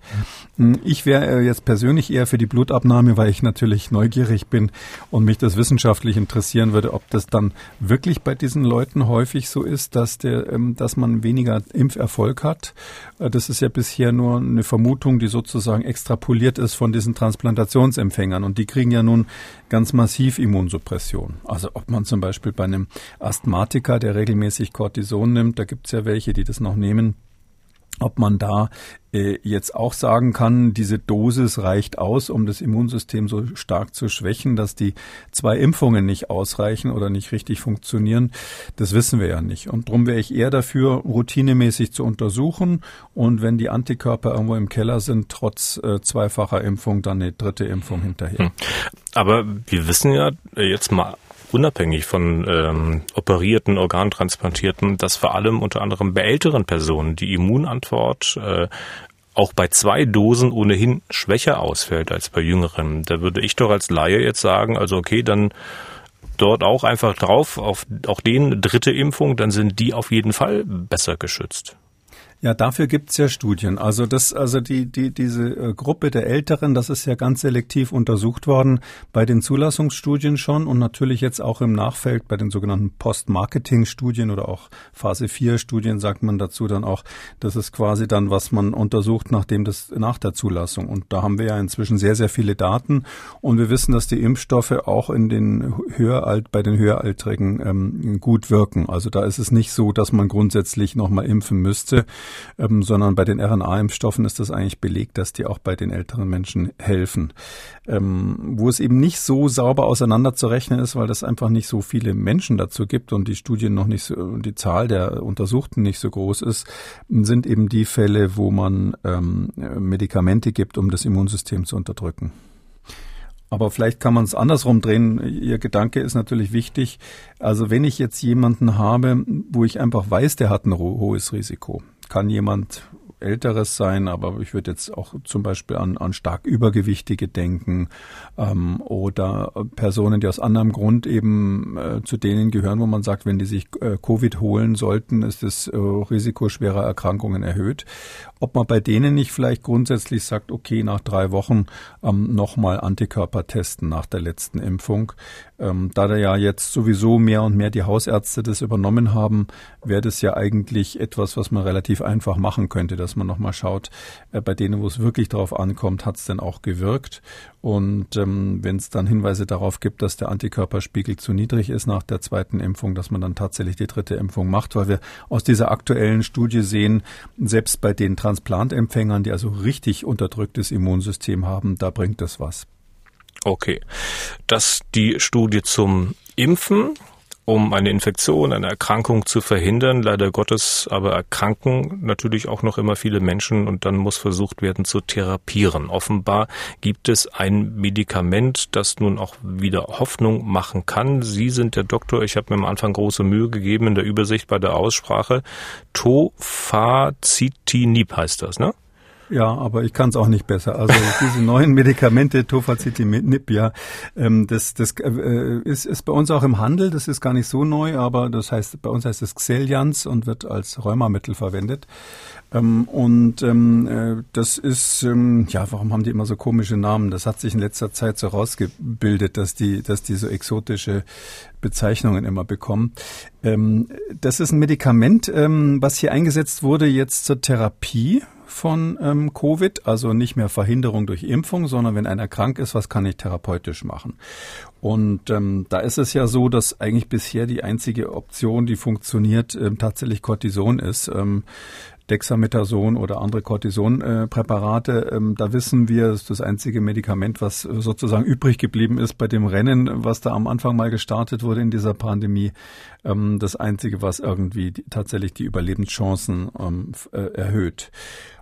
[0.84, 4.70] Ich wäre äh, jetzt persönlich eher für die Blutabnahme, weil ich natürlich neugierig bin
[5.10, 9.64] und mich das wissenschaftlich interessieren würde, ob das dann wirklich bei diesen Leuten häufig so
[9.64, 12.74] ist, dass der, ähm, dass man weniger Impferfolg hat.
[13.18, 18.03] Äh, das ist ja bisher nur eine Vermutung, die sozusagen extrapoliert ist von diesen Transplantations
[18.04, 19.26] Empfängern und die kriegen ja nun
[19.68, 21.34] ganz massiv Immunsuppression.
[21.44, 22.86] Also ob man zum Beispiel bei einem
[23.18, 27.16] Asthmatiker, der regelmäßig Cortison nimmt, da gibt es ja welche, die das noch nehmen,
[28.00, 28.70] ob man da
[29.12, 34.08] äh, jetzt auch sagen kann, diese Dosis reicht aus, um das Immunsystem so stark zu
[34.08, 34.94] schwächen, dass die
[35.30, 38.32] zwei Impfungen nicht ausreichen oder nicht richtig funktionieren,
[38.76, 39.68] das wissen wir ja nicht.
[39.68, 42.80] Und darum wäre ich eher dafür, routinemäßig zu untersuchen
[43.14, 47.64] und wenn die Antikörper irgendwo im Keller sind, trotz äh, zweifacher Impfung, dann eine dritte
[47.64, 48.46] Impfung hinterher.
[48.46, 48.50] Hm.
[49.14, 51.16] Aber wir wissen ja jetzt mal
[51.52, 58.38] unabhängig von ähm, operierten, organtransplantierten, dass vor allem unter anderem bei älteren Personen die Immunantwort
[58.42, 58.68] äh,
[59.34, 63.02] auch bei zwei Dosen ohnehin schwächer ausfällt als bei jüngeren.
[63.02, 65.52] Da würde ich doch als Laie jetzt sagen, also okay, dann
[66.36, 70.64] dort auch einfach drauf, auf auch den dritte Impfung, dann sind die auf jeden Fall
[70.64, 71.76] besser geschützt.
[72.44, 73.78] Ja, dafür gibt's ja Studien.
[73.78, 77.90] Also das, also die, die, diese äh, Gruppe der Älteren, das ist ja ganz selektiv
[77.90, 78.80] untersucht worden
[79.14, 84.46] bei den Zulassungsstudien schon und natürlich jetzt auch im Nachfeld bei den sogenannten Post-Marketing-Studien oder
[84.46, 87.02] auch Phase 4-Studien sagt man dazu dann auch,
[87.40, 90.90] das ist quasi dann, was man untersucht, nachdem das nach der Zulassung.
[90.90, 93.04] Und da haben wir ja inzwischen sehr, sehr viele Daten
[93.40, 98.50] und wir wissen, dass die Impfstoffe auch in den höheralt, bei den Höheraltrigen ähm, gut
[98.50, 98.86] wirken.
[98.86, 102.04] Also da ist es nicht so, dass man grundsätzlich nochmal impfen müsste
[102.58, 106.28] ähm, sondern bei den RNA-Impfstoffen ist das eigentlich belegt, dass die auch bei den älteren
[106.28, 107.32] Menschen helfen.
[107.86, 112.14] Ähm, wo es eben nicht so sauber auseinanderzurechnen ist, weil es einfach nicht so viele
[112.14, 116.10] Menschen dazu gibt und die Studien noch nicht so, die Zahl der Untersuchten nicht so
[116.10, 116.66] groß ist,
[117.08, 122.32] sind eben die Fälle, wo man ähm, Medikamente gibt, um das Immunsystem zu unterdrücken.
[123.54, 125.20] Aber vielleicht kann man es andersrum drehen.
[125.22, 126.98] Ihr Gedanke ist natürlich wichtig.
[127.38, 131.80] Also wenn ich jetzt jemanden habe, wo ich einfach weiß, der hat ein hohes Risiko,
[132.14, 132.84] kann jemand
[133.18, 137.88] Älteres sein, aber ich würde jetzt auch zum Beispiel an, an stark Übergewichtige denken
[138.38, 143.26] ähm, oder Personen, die aus anderem Grund eben äh, zu denen gehören, wo man sagt,
[143.26, 147.84] wenn die sich äh, Covid holen sollten, ist das äh, Risiko schwerer Erkrankungen erhöht.
[148.38, 151.66] Ob man bei denen nicht vielleicht grundsätzlich sagt, okay, nach drei Wochen
[152.02, 155.12] ähm, nochmal Antikörper testen nach der letzten Impfung.
[155.56, 159.46] Ähm, da da ja jetzt sowieso mehr und mehr die Hausärzte das übernommen haben,
[159.84, 163.90] wäre das ja eigentlich etwas, was man relativ einfach machen könnte, dass man nochmal schaut,
[164.32, 167.22] äh, bei denen, wo es wirklich drauf ankommt, hat es denn auch gewirkt.
[167.60, 172.02] Und ähm, wenn es dann Hinweise darauf gibt, dass der Antikörperspiegel zu niedrig ist nach
[172.02, 175.70] der zweiten Impfung, dass man dann tatsächlich die dritte Impfung macht, weil wir aus dieser
[175.70, 177.02] aktuellen Studie sehen,
[177.38, 182.66] selbst bei den Transplantempfängern, die also richtig unterdrücktes Immunsystem haben, da bringt es was.
[183.44, 183.80] Okay.
[184.46, 186.94] Das die Studie zum Impfen
[187.46, 190.02] um eine Infektion, eine Erkrankung zu verhindern.
[190.02, 194.86] Leider Gottes aber erkranken natürlich auch noch immer viele Menschen und dann muss versucht werden
[194.86, 195.90] zu therapieren.
[195.90, 196.48] Offenbar
[196.80, 201.20] gibt es ein Medikament, das nun auch wieder Hoffnung machen kann.
[201.22, 202.22] Sie sind der Doktor.
[202.22, 205.42] Ich habe mir am Anfang große Mühe gegeben in der Übersicht bei der Aussprache.
[205.92, 208.72] Tofacitinib heißt das, ne?
[209.30, 210.78] Ja, aber ich kann es auch nicht besser.
[210.78, 213.72] Also diese neuen Medikamente, Tofacitinib, ja,
[214.16, 216.90] ähm, das, das äh, ist, ist bei uns auch im Handel.
[216.90, 220.26] Das ist gar nicht so neu, aber das heißt, bei uns heißt es Xelians und
[220.26, 221.86] wird als Rheumamittel verwendet.
[222.52, 227.10] Ähm, und ähm, äh, das ist, ähm, ja, warum haben die immer so komische Namen?
[227.10, 231.04] Das hat sich in letzter Zeit so rausgebildet, dass die, dass die so exotische
[231.60, 232.92] Bezeichnungen immer bekommen.
[233.42, 233.88] Ähm,
[234.20, 238.22] das ist ein Medikament, ähm, was hier eingesetzt wurde jetzt zur Therapie
[238.54, 242.88] von ähm, Covid, also nicht mehr Verhinderung durch Impfung, sondern wenn einer krank ist, was
[242.88, 244.14] kann ich therapeutisch machen?
[244.80, 249.54] Und ähm, da ist es ja so, dass eigentlich bisher die einzige Option, die funktioniert,
[249.54, 251.08] ähm, tatsächlich Cortison ist.
[251.08, 251.42] Ähm,
[252.10, 255.10] Dexamethason oder andere Cortisonpräparate.
[255.10, 259.26] Ähm, da wissen wir, das ist das einzige Medikament, was sozusagen übrig geblieben ist bei
[259.26, 262.52] dem Rennen, was da am Anfang mal gestartet wurde in dieser Pandemie.
[263.04, 267.90] Ähm, das einzige, was irgendwie die, tatsächlich die Überlebenschancen ähm, äh, erhöht.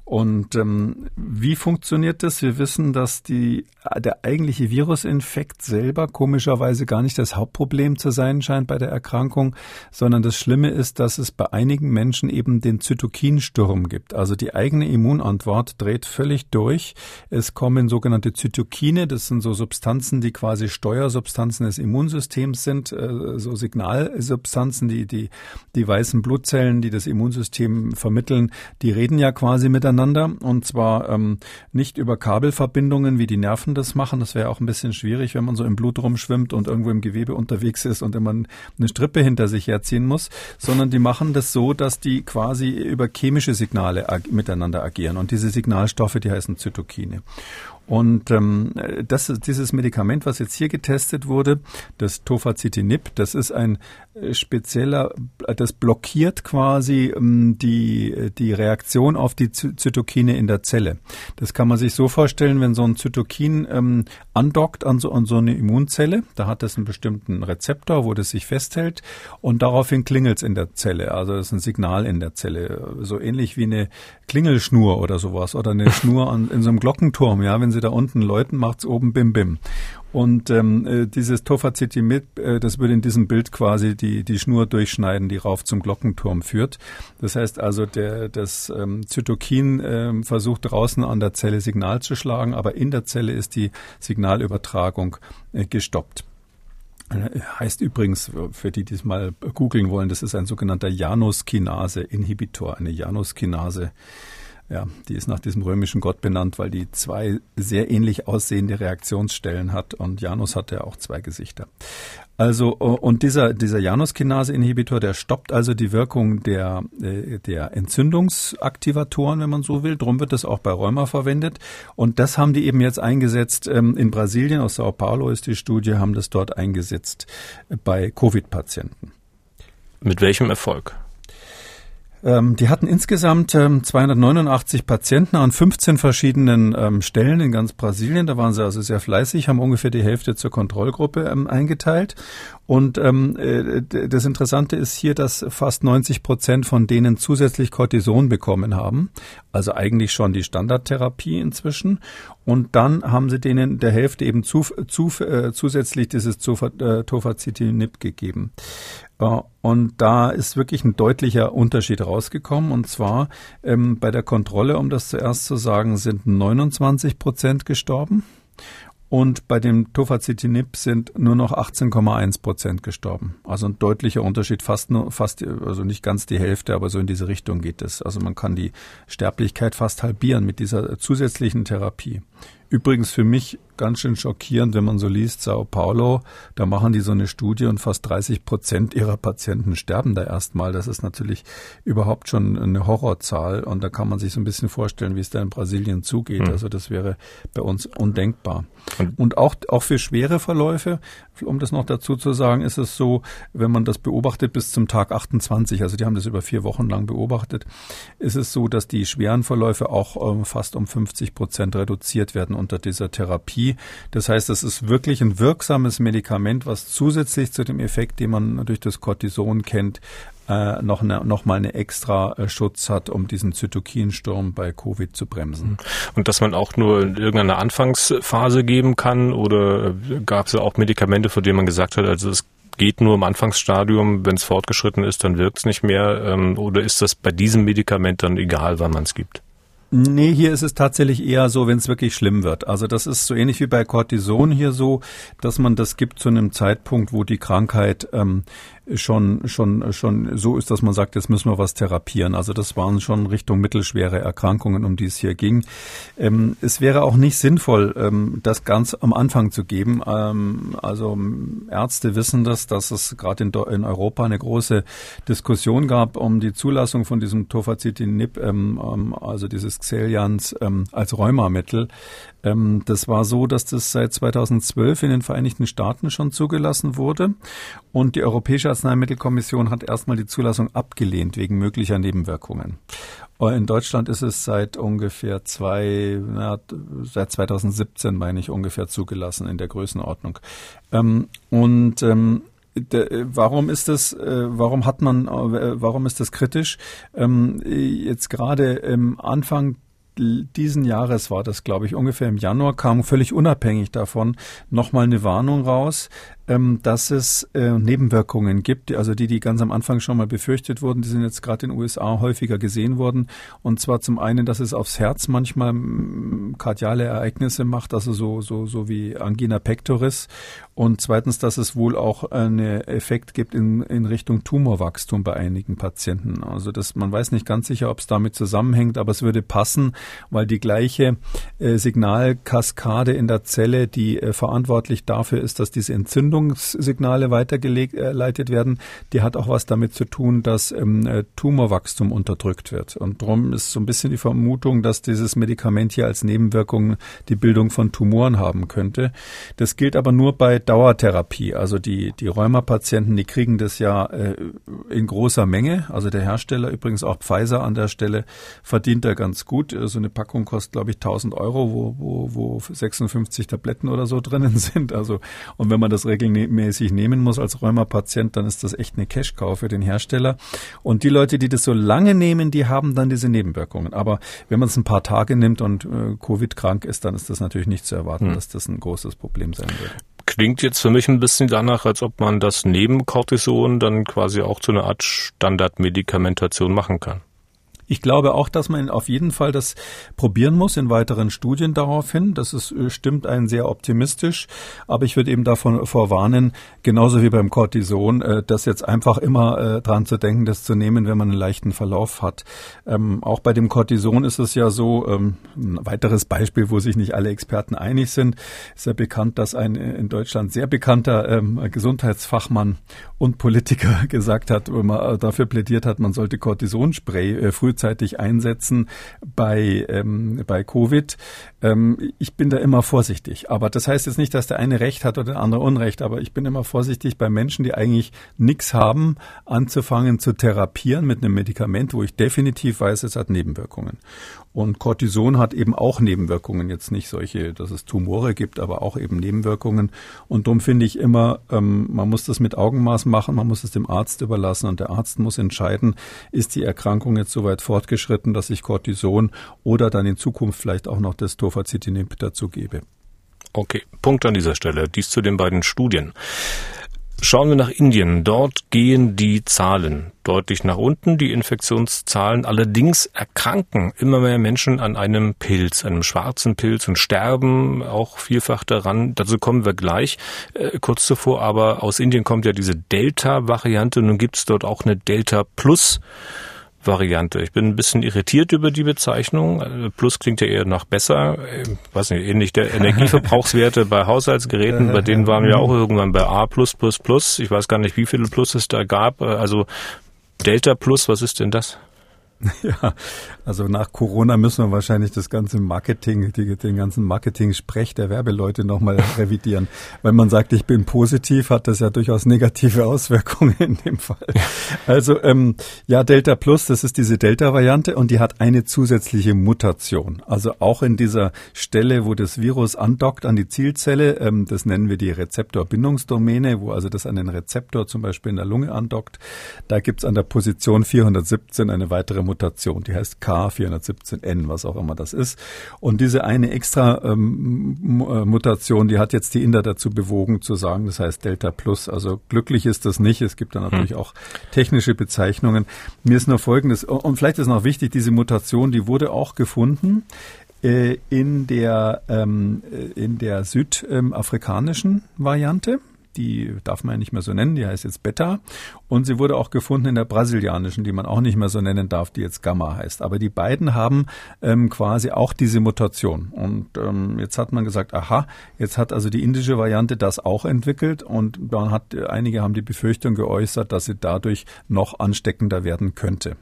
[0.05, 2.43] Und ähm, wie funktioniert das?
[2.43, 8.43] Wir wissen, dass die, der eigentliche Virusinfekt selber komischerweise gar nicht das Hauptproblem zu sein
[8.43, 9.55] scheint bei der Erkrankung,
[9.93, 14.12] sondern das Schlimme ist, dass es bei einigen Menschen eben den Zytokinsturm gibt.
[14.12, 16.95] Also die eigene Immunantwort dreht völlig durch.
[17.31, 23.38] Es kommen sogenannte Zytokine, das sind so Substanzen, die quasi Steuersubstanzen des Immunsystems sind, äh,
[23.38, 25.31] so Signalsubstanzen, die, die,
[25.77, 28.51] die weißen Blutzellen, die das Immunsystem vermitteln,
[28.83, 31.38] die reden ja quasi miteinander miteinander und zwar ähm,
[31.72, 34.20] nicht über Kabelverbindungen, wie die Nerven das machen.
[34.20, 37.00] Das wäre auch ein bisschen schwierig, wenn man so im Blut rumschwimmt und irgendwo im
[37.00, 41.52] Gewebe unterwegs ist und immer eine Strippe hinter sich herziehen muss, sondern die machen das
[41.52, 46.57] so, dass die quasi über chemische Signale ag miteinander agieren und diese Signalstoffe, die heißen
[46.57, 47.22] Zytokine.
[47.87, 48.73] Und ähm,
[49.07, 51.61] das, dieses Medikament, was jetzt hier getestet wurde,
[51.99, 53.79] das Tofacitinib, das ist ein
[54.14, 55.14] äh, spezieller,
[55.57, 60.99] das blockiert quasi ähm, die, die Reaktion auf die Zytokine in der Zelle.
[61.37, 65.27] Das kann man sich so vorstellen, wenn so ein Zytokin ähm, andockt an so, an
[65.27, 69.03] so eine Immunzelle, da hat das einen bestimmten Rezeptor, wo das sich festhält
[69.40, 71.12] und daraufhin klingelt es in der Zelle.
[71.12, 73.88] Also das ist ein Signal in der Zelle, so ähnlich wie eine
[74.29, 77.88] Klingelschnur oder sowas oder eine Schnur an, in so einem Glockenturm, ja, wenn sie da
[77.88, 79.59] unten läuten, macht's oben bim bim.
[80.12, 84.66] Und ähm, äh, dieses Tofacitimib, äh, das würde in diesem Bild quasi die, die Schnur
[84.66, 86.79] durchschneiden, die rauf zum Glockenturm führt.
[87.21, 92.14] Das heißt also, der, das ähm, Zytokin ähm, versucht draußen an der Zelle Signal zu
[92.14, 95.16] schlagen, aber in der Zelle ist die Signalübertragung
[95.55, 96.25] äh, gestoppt.
[97.09, 102.77] Äh, heißt übrigens, für die, die es mal googeln wollen, das ist ein sogenannter Januskinase-Inhibitor,
[102.77, 103.92] eine Januskinase
[104.68, 109.72] ja, die ist nach diesem römischen Gott benannt, weil die zwei sehr ähnlich aussehende Reaktionsstellen
[109.72, 111.66] hat und Janus hat ja auch zwei Gesichter.
[112.38, 119.51] Also und dieser dieser Januskinase-Inhibitor, der stoppt also die Wirkung der äh, der Entzündungsaktivatoren, wenn
[119.51, 119.96] man so will.
[119.96, 121.59] Drum wird das auch bei Rheuma verwendet.
[121.94, 124.62] Und das haben die eben jetzt eingesetzt ähm, in Brasilien.
[124.62, 127.27] Aus Sao Paulo ist die Studie, haben das dort eingesetzt
[127.85, 129.12] bei Covid-Patienten.
[130.01, 130.96] Mit welchem Erfolg?
[132.25, 138.27] Ähm, die hatten insgesamt ähm, 289 Patienten an 15 verschiedenen ähm, Stellen in ganz Brasilien.
[138.27, 142.15] Da waren sie also sehr fleißig, haben ungefähr die Hälfte zur Kontrollgruppe ähm, eingeteilt.
[142.67, 148.29] Und ähm, äh, das Interessante ist hier, dass fast 90 Prozent von denen zusätzlich Cortison
[148.29, 149.11] bekommen haben.
[149.51, 151.99] Also eigentlich schon die Standardtherapie inzwischen.
[152.44, 158.00] Und dann haben sie denen der Hälfte eben zu, zu, äh, zusätzlich dieses äh, Tofacitinib
[158.00, 158.52] gegeben.
[159.61, 162.72] Und da ist wirklich ein deutlicher Unterschied rausgekommen.
[162.72, 163.28] Und zwar
[163.62, 168.24] ähm, bei der Kontrolle, um das zuerst zu sagen, sind 29 Prozent gestorben.
[169.12, 173.35] Und bei dem Tofacitinib sind nur noch 18,1 Prozent gestorben.
[173.44, 177.07] Also ein deutlicher Unterschied, fast nur, fast, also nicht ganz die Hälfte, aber so in
[177.07, 178.01] diese Richtung geht es.
[178.01, 178.72] Also man kann die
[179.07, 182.22] Sterblichkeit fast halbieren mit dieser zusätzlichen Therapie.
[182.70, 186.21] Übrigens für mich ganz schön schockierend, wenn man so liest, Sao Paulo,
[186.55, 190.71] da machen die so eine Studie und fast 30 Prozent ihrer Patienten sterben da erstmal.
[190.71, 191.42] Das ist natürlich
[191.83, 195.31] überhaupt schon eine Horrorzahl und da kann man sich so ein bisschen vorstellen, wie es
[195.31, 196.42] da in Brasilien zugeht.
[196.42, 196.53] Mhm.
[196.53, 197.16] Also das wäre
[197.55, 198.66] bei uns undenkbar.
[199.16, 201.01] Und, auch, auch für schwere Verläufe,
[201.45, 204.87] um das noch dazu zu sagen, ist es so, wenn man das beobachtet bis zum
[204.87, 207.66] Tag 28, also die haben das über vier Wochen lang beobachtet,
[208.21, 212.55] ist es so, dass die schweren Verläufe auch äh, fast um 50 Prozent reduziert werden
[212.55, 213.72] unter dieser Therapie.
[214.11, 218.65] Das heißt, es ist wirklich ein wirksames Medikament, was zusätzlich zu dem Effekt, den man
[218.65, 220.01] durch das Cortison kennt,
[220.49, 225.17] äh, noch, eine, noch mal eine extra äh, Schutz hat, um diesen Zytokinsturm bei Covid
[225.17, 225.79] zu bremsen.
[226.15, 230.61] Und dass man auch nur in irgendeiner Anfangsphase geben kann oder äh, gab es ja
[230.61, 232.45] auch Medikamente, von denen man gesagt hat, also es
[232.77, 236.83] geht nur im Anfangsstadium, wenn es fortgeschritten ist, dann wirkt es nicht mehr ähm, oder
[236.83, 239.43] ist das bei diesem Medikament dann egal, wann man es gibt?
[239.94, 242.66] Nee, hier ist es tatsächlich eher so, wenn es wirklich schlimm wird.
[242.66, 245.02] Also das ist so ähnlich wie bei Cortison hier so,
[245.42, 248.44] dass man das gibt zu einem Zeitpunkt, wo die Krankheit ähm,
[248.95, 252.35] schon, schon, schon so ist, dass man sagt, jetzt müssen wir was therapieren.
[252.35, 255.64] Also das waren schon Richtung mittelschwere Erkrankungen, um die es hier ging.
[256.18, 260.03] Ähm, es wäre auch nicht sinnvoll, ähm, das ganz am Anfang zu geben.
[260.07, 261.16] Ähm, also
[261.71, 264.85] Ärzte wissen das, dass es gerade in, in, Europa eine große
[265.29, 271.16] Diskussion gab um die Zulassung von diesem Tofacitinib, ähm, ähm, also dieses Xelians ähm, als
[271.16, 271.88] Rheumamittel.
[272.42, 277.35] Ähm, das war so, dass das seit 2012 in den Vereinigten Staaten schon zugelassen wurde
[277.92, 282.78] und die Europäische Arzneimittelkommission hat erstmal die Zulassung abgelehnt wegen möglicher Nebenwirkungen.
[283.40, 286.61] In Deutschland ist es seit ungefähr zwei, na,
[287.02, 290.38] seit 2017 meine ich ungefähr zugelassen in der Größenordnung.
[290.92, 292.42] Ähm, und ähm,
[292.74, 296.78] warum ist das, äh, warum hat man, äh, warum ist das kritisch?
[297.14, 299.76] Ähm, jetzt gerade im Anfang
[300.18, 304.37] diesen Jahres war das, glaube ich, ungefähr im Januar, kam völlig unabhängig davon
[304.70, 306.11] nochmal eine Warnung raus,
[306.48, 310.83] ähm, dass es äh, Nebenwirkungen gibt, also die, die ganz am Anfang schon mal befürchtet
[310.83, 313.28] wurden, die sind jetzt gerade in den USA häufiger gesehen worden.
[313.62, 315.74] Und zwar zum einen, dass es aufs Herz manchmal
[316.59, 320.28] kardiale Ereignisse macht, also so, so, so wie Angina pectoris.
[320.74, 325.76] Und zweitens, dass es wohl auch einen Effekt gibt in, in Richtung Tumorwachstum bei einigen
[325.76, 326.42] Patienten.
[326.42, 329.92] Also das, man weiß nicht ganz sicher, ob es damit zusammenhängt, aber es würde passen,
[330.31, 331.16] weil die gleiche
[331.59, 335.92] äh, Signalkaskade in der Zelle, die äh, verantwortlich dafür ist, dass diese
[336.33, 338.79] Entzündungssignale weitergeleitet äh, werden,
[339.12, 342.97] die hat auch was damit zu tun, dass ähm, äh, Tumorwachstum unterdrückt wird.
[342.97, 346.97] Und darum ist so ein bisschen die Vermutung, dass dieses Medikament hier als Nebenwirkung
[347.29, 349.12] die Bildung von Tumoren haben könnte.
[349.57, 351.55] Das gilt aber nur bei Dauertherapie.
[351.55, 354.37] Also die, die Rheumapatienten, die kriegen das ja äh,
[354.88, 355.87] in großer Menge.
[355.90, 358.25] Also der Hersteller, übrigens auch Pfizer an der Stelle,
[358.62, 359.77] verdient da ganz gut.
[359.79, 364.21] So eine Packung kostet, glaube ich, 1000 Euro, wo, wo, wo 56 Tabletten oder so
[364.21, 364.92] drinnen sind.
[364.92, 365.21] Also,
[365.57, 369.59] und wenn man das regelmäßig nehmen muss als Rheumapatient, dann ist das echt eine Cash-Cow
[369.59, 370.37] für den Hersteller.
[370.83, 373.93] Und die Leute, die das so lange nehmen, die haben dann diese Nebenwirkungen.
[373.93, 377.41] Aber wenn man es ein paar Tage nimmt und äh, Covid-krank ist, dann ist das
[377.41, 378.35] natürlich nicht zu erwarten, hm.
[378.35, 382.03] dass das ein großes Problem sein wird klingt jetzt für mich ein bisschen danach, als
[382.03, 387.21] ob man das neben Cortison dann quasi auch zu einer Art Standardmedikamentation machen kann.
[387.87, 389.75] Ich glaube auch, dass man auf jeden Fall das
[390.16, 392.33] probieren muss in weiteren Studien daraufhin.
[392.35, 394.47] Das ist, äh, stimmt einen sehr optimistisch.
[394.87, 399.59] Aber ich würde eben davon vorwarnen, genauso wie beim Cortison, äh, das jetzt einfach immer
[399.59, 402.45] äh, dran zu denken, das zu nehmen, wenn man einen leichten Verlauf hat.
[402.87, 406.97] Ähm, auch bei dem Cortison ist es ja so, ähm, ein weiteres Beispiel, wo sich
[406.97, 408.37] nicht alle Experten einig sind,
[408.77, 412.79] ist ja bekannt, dass ein in Deutschland sehr bekannter ähm, Gesundheitsfachmann
[413.18, 418.88] und Politiker gesagt hat, wo man dafür plädiert hat, man sollte Cortisonspray früh frühzeitig einsetzen
[419.35, 421.16] bei, ähm, bei Covid.
[421.62, 423.51] Ähm, ich bin da immer vorsichtig.
[423.51, 426.03] Aber das heißt jetzt nicht, dass der eine Recht hat oder der andere Unrecht.
[426.03, 431.23] Aber ich bin immer vorsichtig bei Menschen, die eigentlich nichts haben, anzufangen zu therapieren mit
[431.23, 433.99] einem Medikament, wo ich definitiv weiß, es hat Nebenwirkungen.
[434.53, 438.99] Und Cortison hat eben auch Nebenwirkungen, jetzt nicht solche, dass es Tumore gibt, aber auch
[438.99, 439.90] eben Nebenwirkungen.
[440.29, 443.71] Und darum finde ich immer, ähm, man muss das mit Augenmaß machen, man muss es
[443.71, 445.95] dem Arzt überlassen und der Arzt muss entscheiden,
[446.33, 449.31] ist die Erkrankung jetzt so fortgeschritten, dass ich Cortison
[449.64, 452.83] oder dann in Zukunft vielleicht auch noch das Tofacitinib dazu gebe.
[453.53, 454.88] Okay, Punkt an dieser Stelle.
[454.88, 456.12] Dies zu den beiden Studien.
[457.25, 458.25] Schauen wir nach Indien.
[458.25, 462.44] Dort gehen die Zahlen deutlich nach unten, die Infektionszahlen.
[462.44, 468.64] Allerdings erkranken immer mehr Menschen an einem Pilz, einem schwarzen Pilz und sterben auch vielfach
[468.64, 469.14] daran.
[469.14, 470.18] Dazu kommen wir gleich.
[470.55, 474.03] Äh, kurz zuvor aber aus Indien kommt ja diese Delta-Variante.
[474.03, 476.01] Nun gibt es dort auch eine Delta Plus.
[476.87, 477.40] Variante.
[477.40, 479.61] Ich bin ein bisschen irritiert über die Bezeichnung.
[479.61, 481.38] Äh, Plus klingt ja eher nach besser.
[481.62, 486.12] Ich äh, weiß nicht, ähnlich der Energieverbrauchswerte bei Haushaltsgeräten, bei denen waren wir auch irgendwann
[486.12, 486.47] bei A+++.
[486.47, 489.21] Ich weiß gar nicht, wie viele Plus es da gab.
[489.21, 489.66] Äh, also
[490.45, 491.79] Delta Plus, was ist denn das?
[492.62, 492.94] Ja,
[493.44, 498.64] also nach Corona müssen wir wahrscheinlich das ganze Marketing, die, den ganzen Marketing-Sprech der Werbeleute
[498.64, 499.68] nochmal revidieren.
[500.02, 504.26] Wenn man sagt, ich bin positiv, hat das ja durchaus negative Auswirkungen in dem Fall.
[504.87, 510.22] Also ähm, ja, Delta Plus, das ist diese Delta-Variante und die hat eine zusätzliche Mutation.
[510.26, 514.88] Also auch in dieser Stelle, wo das Virus andockt an die Zielzelle, ähm, das nennen
[514.88, 519.18] wir die Rezeptorbindungsdomäne, wo also das an den Rezeptor zum Beispiel in der Lunge andockt,
[519.68, 522.32] da gibt's an der Position 417 eine weitere Mutation.
[522.33, 525.38] Mutation, die heißt K417N, was auch immer das ist.
[525.81, 527.77] Und diese eine extra ähm,
[528.09, 531.88] äh, Mutation, die hat jetzt die Inder dazu bewogen zu sagen, das heißt Delta Plus.
[531.88, 533.21] Also glücklich ist das nicht.
[533.21, 533.99] Es gibt da natürlich hm.
[533.99, 534.14] auch
[534.51, 535.66] technische Bezeichnungen.
[536.05, 540.05] Mir ist nur Folgendes, und vielleicht ist noch wichtig, diese Mutation, die wurde auch gefunden
[540.62, 545.81] äh, in der, ähm, äh, in der südafrikanischen Variante
[546.16, 548.40] die darf man ja nicht mehr so nennen, die heißt jetzt Beta.
[548.88, 551.88] Und sie wurde auch gefunden in der brasilianischen, die man auch nicht mehr so nennen
[551.88, 553.03] darf, die jetzt Gamma heißt.
[553.03, 554.07] Aber die beiden haben
[554.42, 556.29] ähm, quasi auch diese Mutation.
[556.33, 558.27] Und ähm, jetzt hat man gesagt, aha,
[558.59, 562.62] jetzt hat also die indische Variante das auch entwickelt und man hat, einige haben die
[562.62, 566.37] Befürchtung geäußert, dass sie dadurch noch ansteckender werden könnte.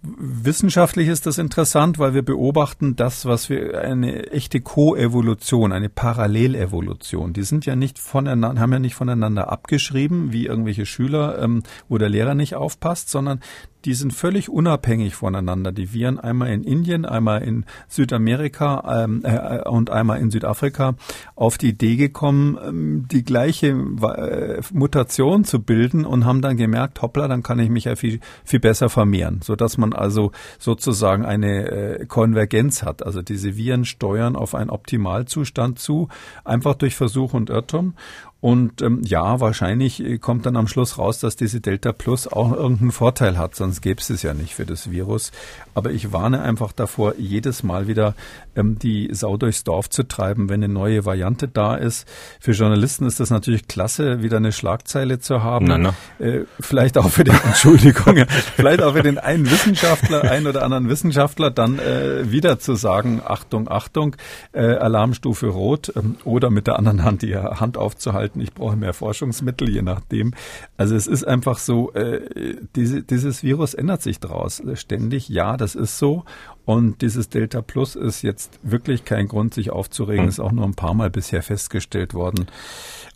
[0.00, 7.32] Wissenschaftlich ist das interessant, weil wir beobachten das, was wir eine echte Koevolution, eine Parallelevolution.
[7.32, 11.98] Die sind ja nicht voneinander, haben ja nicht voneinander abgeschrieben, wie irgendwelche Schüler, ähm, wo
[11.98, 13.40] der Lehrer nicht aufpasst, sondern
[13.84, 15.72] die sind völlig unabhängig voneinander.
[15.72, 20.94] Die Viren einmal in Indien, einmal in Südamerika ähm, äh, und einmal in Südafrika
[21.36, 27.02] auf die Idee gekommen, ähm, die gleiche äh, Mutation zu bilden und haben dann gemerkt,
[27.02, 31.24] hoppla, dann kann ich mich ja viel, viel besser vermehren, sodass man man also sozusagen
[31.24, 33.04] eine äh, Konvergenz hat.
[33.04, 36.08] Also diese Viren steuern auf einen Optimalzustand zu,
[36.44, 37.94] einfach durch Versuch und Irrtum.
[38.40, 42.52] Und ähm, ja, wahrscheinlich äh, kommt dann am Schluss raus, dass diese Delta Plus auch
[42.52, 45.32] irgendeinen Vorteil hat, sonst gäbe es es ja nicht für das Virus.
[45.74, 48.14] Aber ich warne einfach davor, jedes Mal wieder
[48.54, 52.06] ähm, die Sau durchs Dorf zu treiben, wenn eine neue Variante da ist.
[52.38, 55.66] Für Journalisten ist das natürlich klasse, wieder eine Schlagzeile zu haben.
[55.66, 55.94] Na, na.
[56.24, 58.24] Äh, vielleicht auch für den, Entschuldigung,
[58.54, 63.20] vielleicht auch für den einen Wissenschaftler, einen oder anderen Wissenschaftler, dann äh, wieder zu sagen,
[63.24, 64.14] Achtung, Achtung,
[64.52, 68.76] äh, Alarmstufe Rot ähm, oder mit der anderen Hand die Hand aufzuhalten halten, ich brauche
[68.76, 70.34] mehr Forschungsmittel, je nachdem.
[70.76, 75.28] Also es ist einfach so, äh, diese, dieses Virus ändert sich draus ständig.
[75.28, 76.24] Ja, das ist so.
[76.64, 80.24] Und dieses Delta Plus ist jetzt wirklich kein Grund, sich aufzuregen.
[80.24, 80.28] Mhm.
[80.28, 82.46] Ist auch nur ein paar Mal bisher festgestellt worden.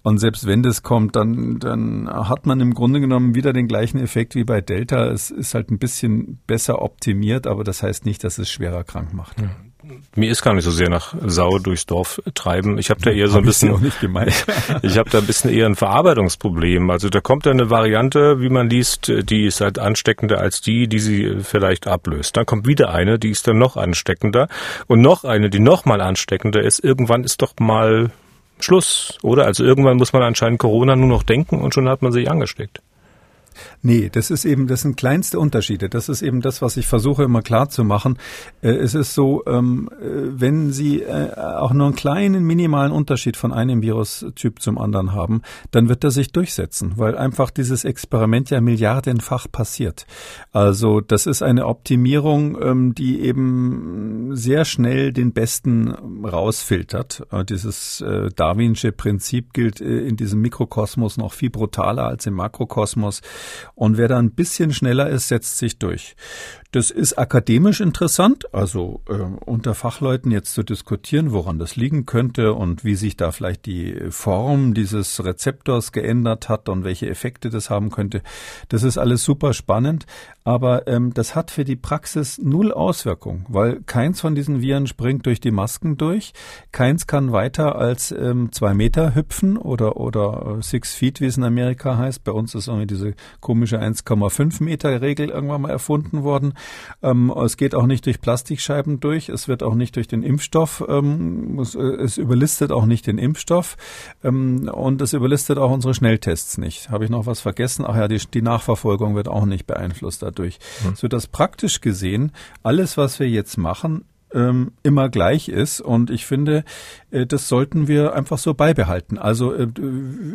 [0.03, 3.99] Und selbst wenn das kommt, dann, dann hat man im Grunde genommen wieder den gleichen
[3.99, 5.07] Effekt wie bei Delta.
[5.07, 9.13] Es ist halt ein bisschen besser optimiert, aber das heißt nicht, dass es schwerer krank
[9.13, 9.41] macht.
[9.41, 9.72] Mhm
[10.14, 12.78] mir ist gar nicht so sehr nach Sau durchs Dorf treiben.
[12.78, 13.70] Ich habe da eher so ein bisschen,
[14.82, 16.90] ich habe da ein bisschen eher ein Verarbeitungsproblem.
[16.90, 20.88] Also da kommt da eine Variante, wie man liest, die ist halt ansteckender als die,
[20.88, 22.36] die sie vielleicht ablöst.
[22.36, 24.49] Dann kommt wieder eine, die ist dann noch ansteckender
[24.86, 26.82] und noch eine, die noch mal ansteckender ist.
[26.82, 28.11] Irgendwann ist doch mal
[28.61, 29.45] Schluss, oder?
[29.47, 32.80] Also irgendwann muss man anscheinend Corona nur noch denken und schon hat man sich angesteckt.
[33.83, 35.89] Nee, das ist eben, das sind kleinste Unterschiede.
[35.89, 38.19] Das ist eben das, was ich versuche immer klar zu machen.
[38.61, 40.05] Äh, es ist so, ähm, äh,
[40.41, 45.43] wenn Sie äh, auch nur einen kleinen minimalen Unterschied von einem Virustyp zum anderen haben,
[45.71, 50.07] dann wird er sich durchsetzen, weil einfach dieses Experiment ja milliardenfach passiert.
[50.53, 55.91] Also das ist eine Optimierung, ähm, die eben sehr schnell den Besten
[56.25, 57.27] rausfiltert.
[57.49, 58.05] Dieses
[58.37, 63.21] Darwinsche Prinzip gilt in diesem Mikrokosmos noch viel brutaler als im Makrokosmos.
[63.74, 66.16] Und wer da ein bisschen schneller ist, setzt sich durch.
[66.72, 72.55] Das ist akademisch interessant, also äh, unter Fachleuten jetzt zu diskutieren, woran das liegen könnte
[72.55, 77.68] und wie sich da vielleicht die Form dieses Rezeptors geändert hat und welche Effekte das
[77.68, 78.22] haben könnte.
[78.70, 80.07] Das ist alles super spannend,
[80.45, 85.26] aber ähm, das hat für die Praxis null Auswirkung, weil keins von diesen Viren springt
[85.26, 86.32] durch die Masken durch,
[86.72, 91.36] keins kann weiter als ähm, zwei Meter hüpfen oder oder äh, six feet, wie es
[91.36, 92.24] in Amerika heißt.
[92.24, 96.55] Bei uns ist irgendwie diese komische 1,5 Meter Regel irgendwann mal erfunden worden.
[97.03, 99.28] Ähm, es geht auch nicht durch Plastikscheiben durch.
[99.28, 100.85] Es wird auch nicht durch den Impfstoff.
[100.89, 103.76] Ähm, es, äh, es, überlistet auch nicht den Impfstoff.
[104.22, 106.91] Ähm, und es überlistet auch unsere Schnelltests nicht.
[106.91, 107.85] Habe ich noch was vergessen?
[107.87, 110.59] Ach ja, die, die Nachverfolgung wird auch nicht beeinflusst dadurch.
[110.85, 110.95] Mhm.
[110.95, 114.05] So dass praktisch gesehen alles, was wir jetzt machen,
[114.35, 115.80] ähm, immer gleich ist.
[115.80, 116.64] Und ich finde,
[117.27, 119.19] das sollten wir einfach so beibehalten.
[119.19, 119.69] Also äh,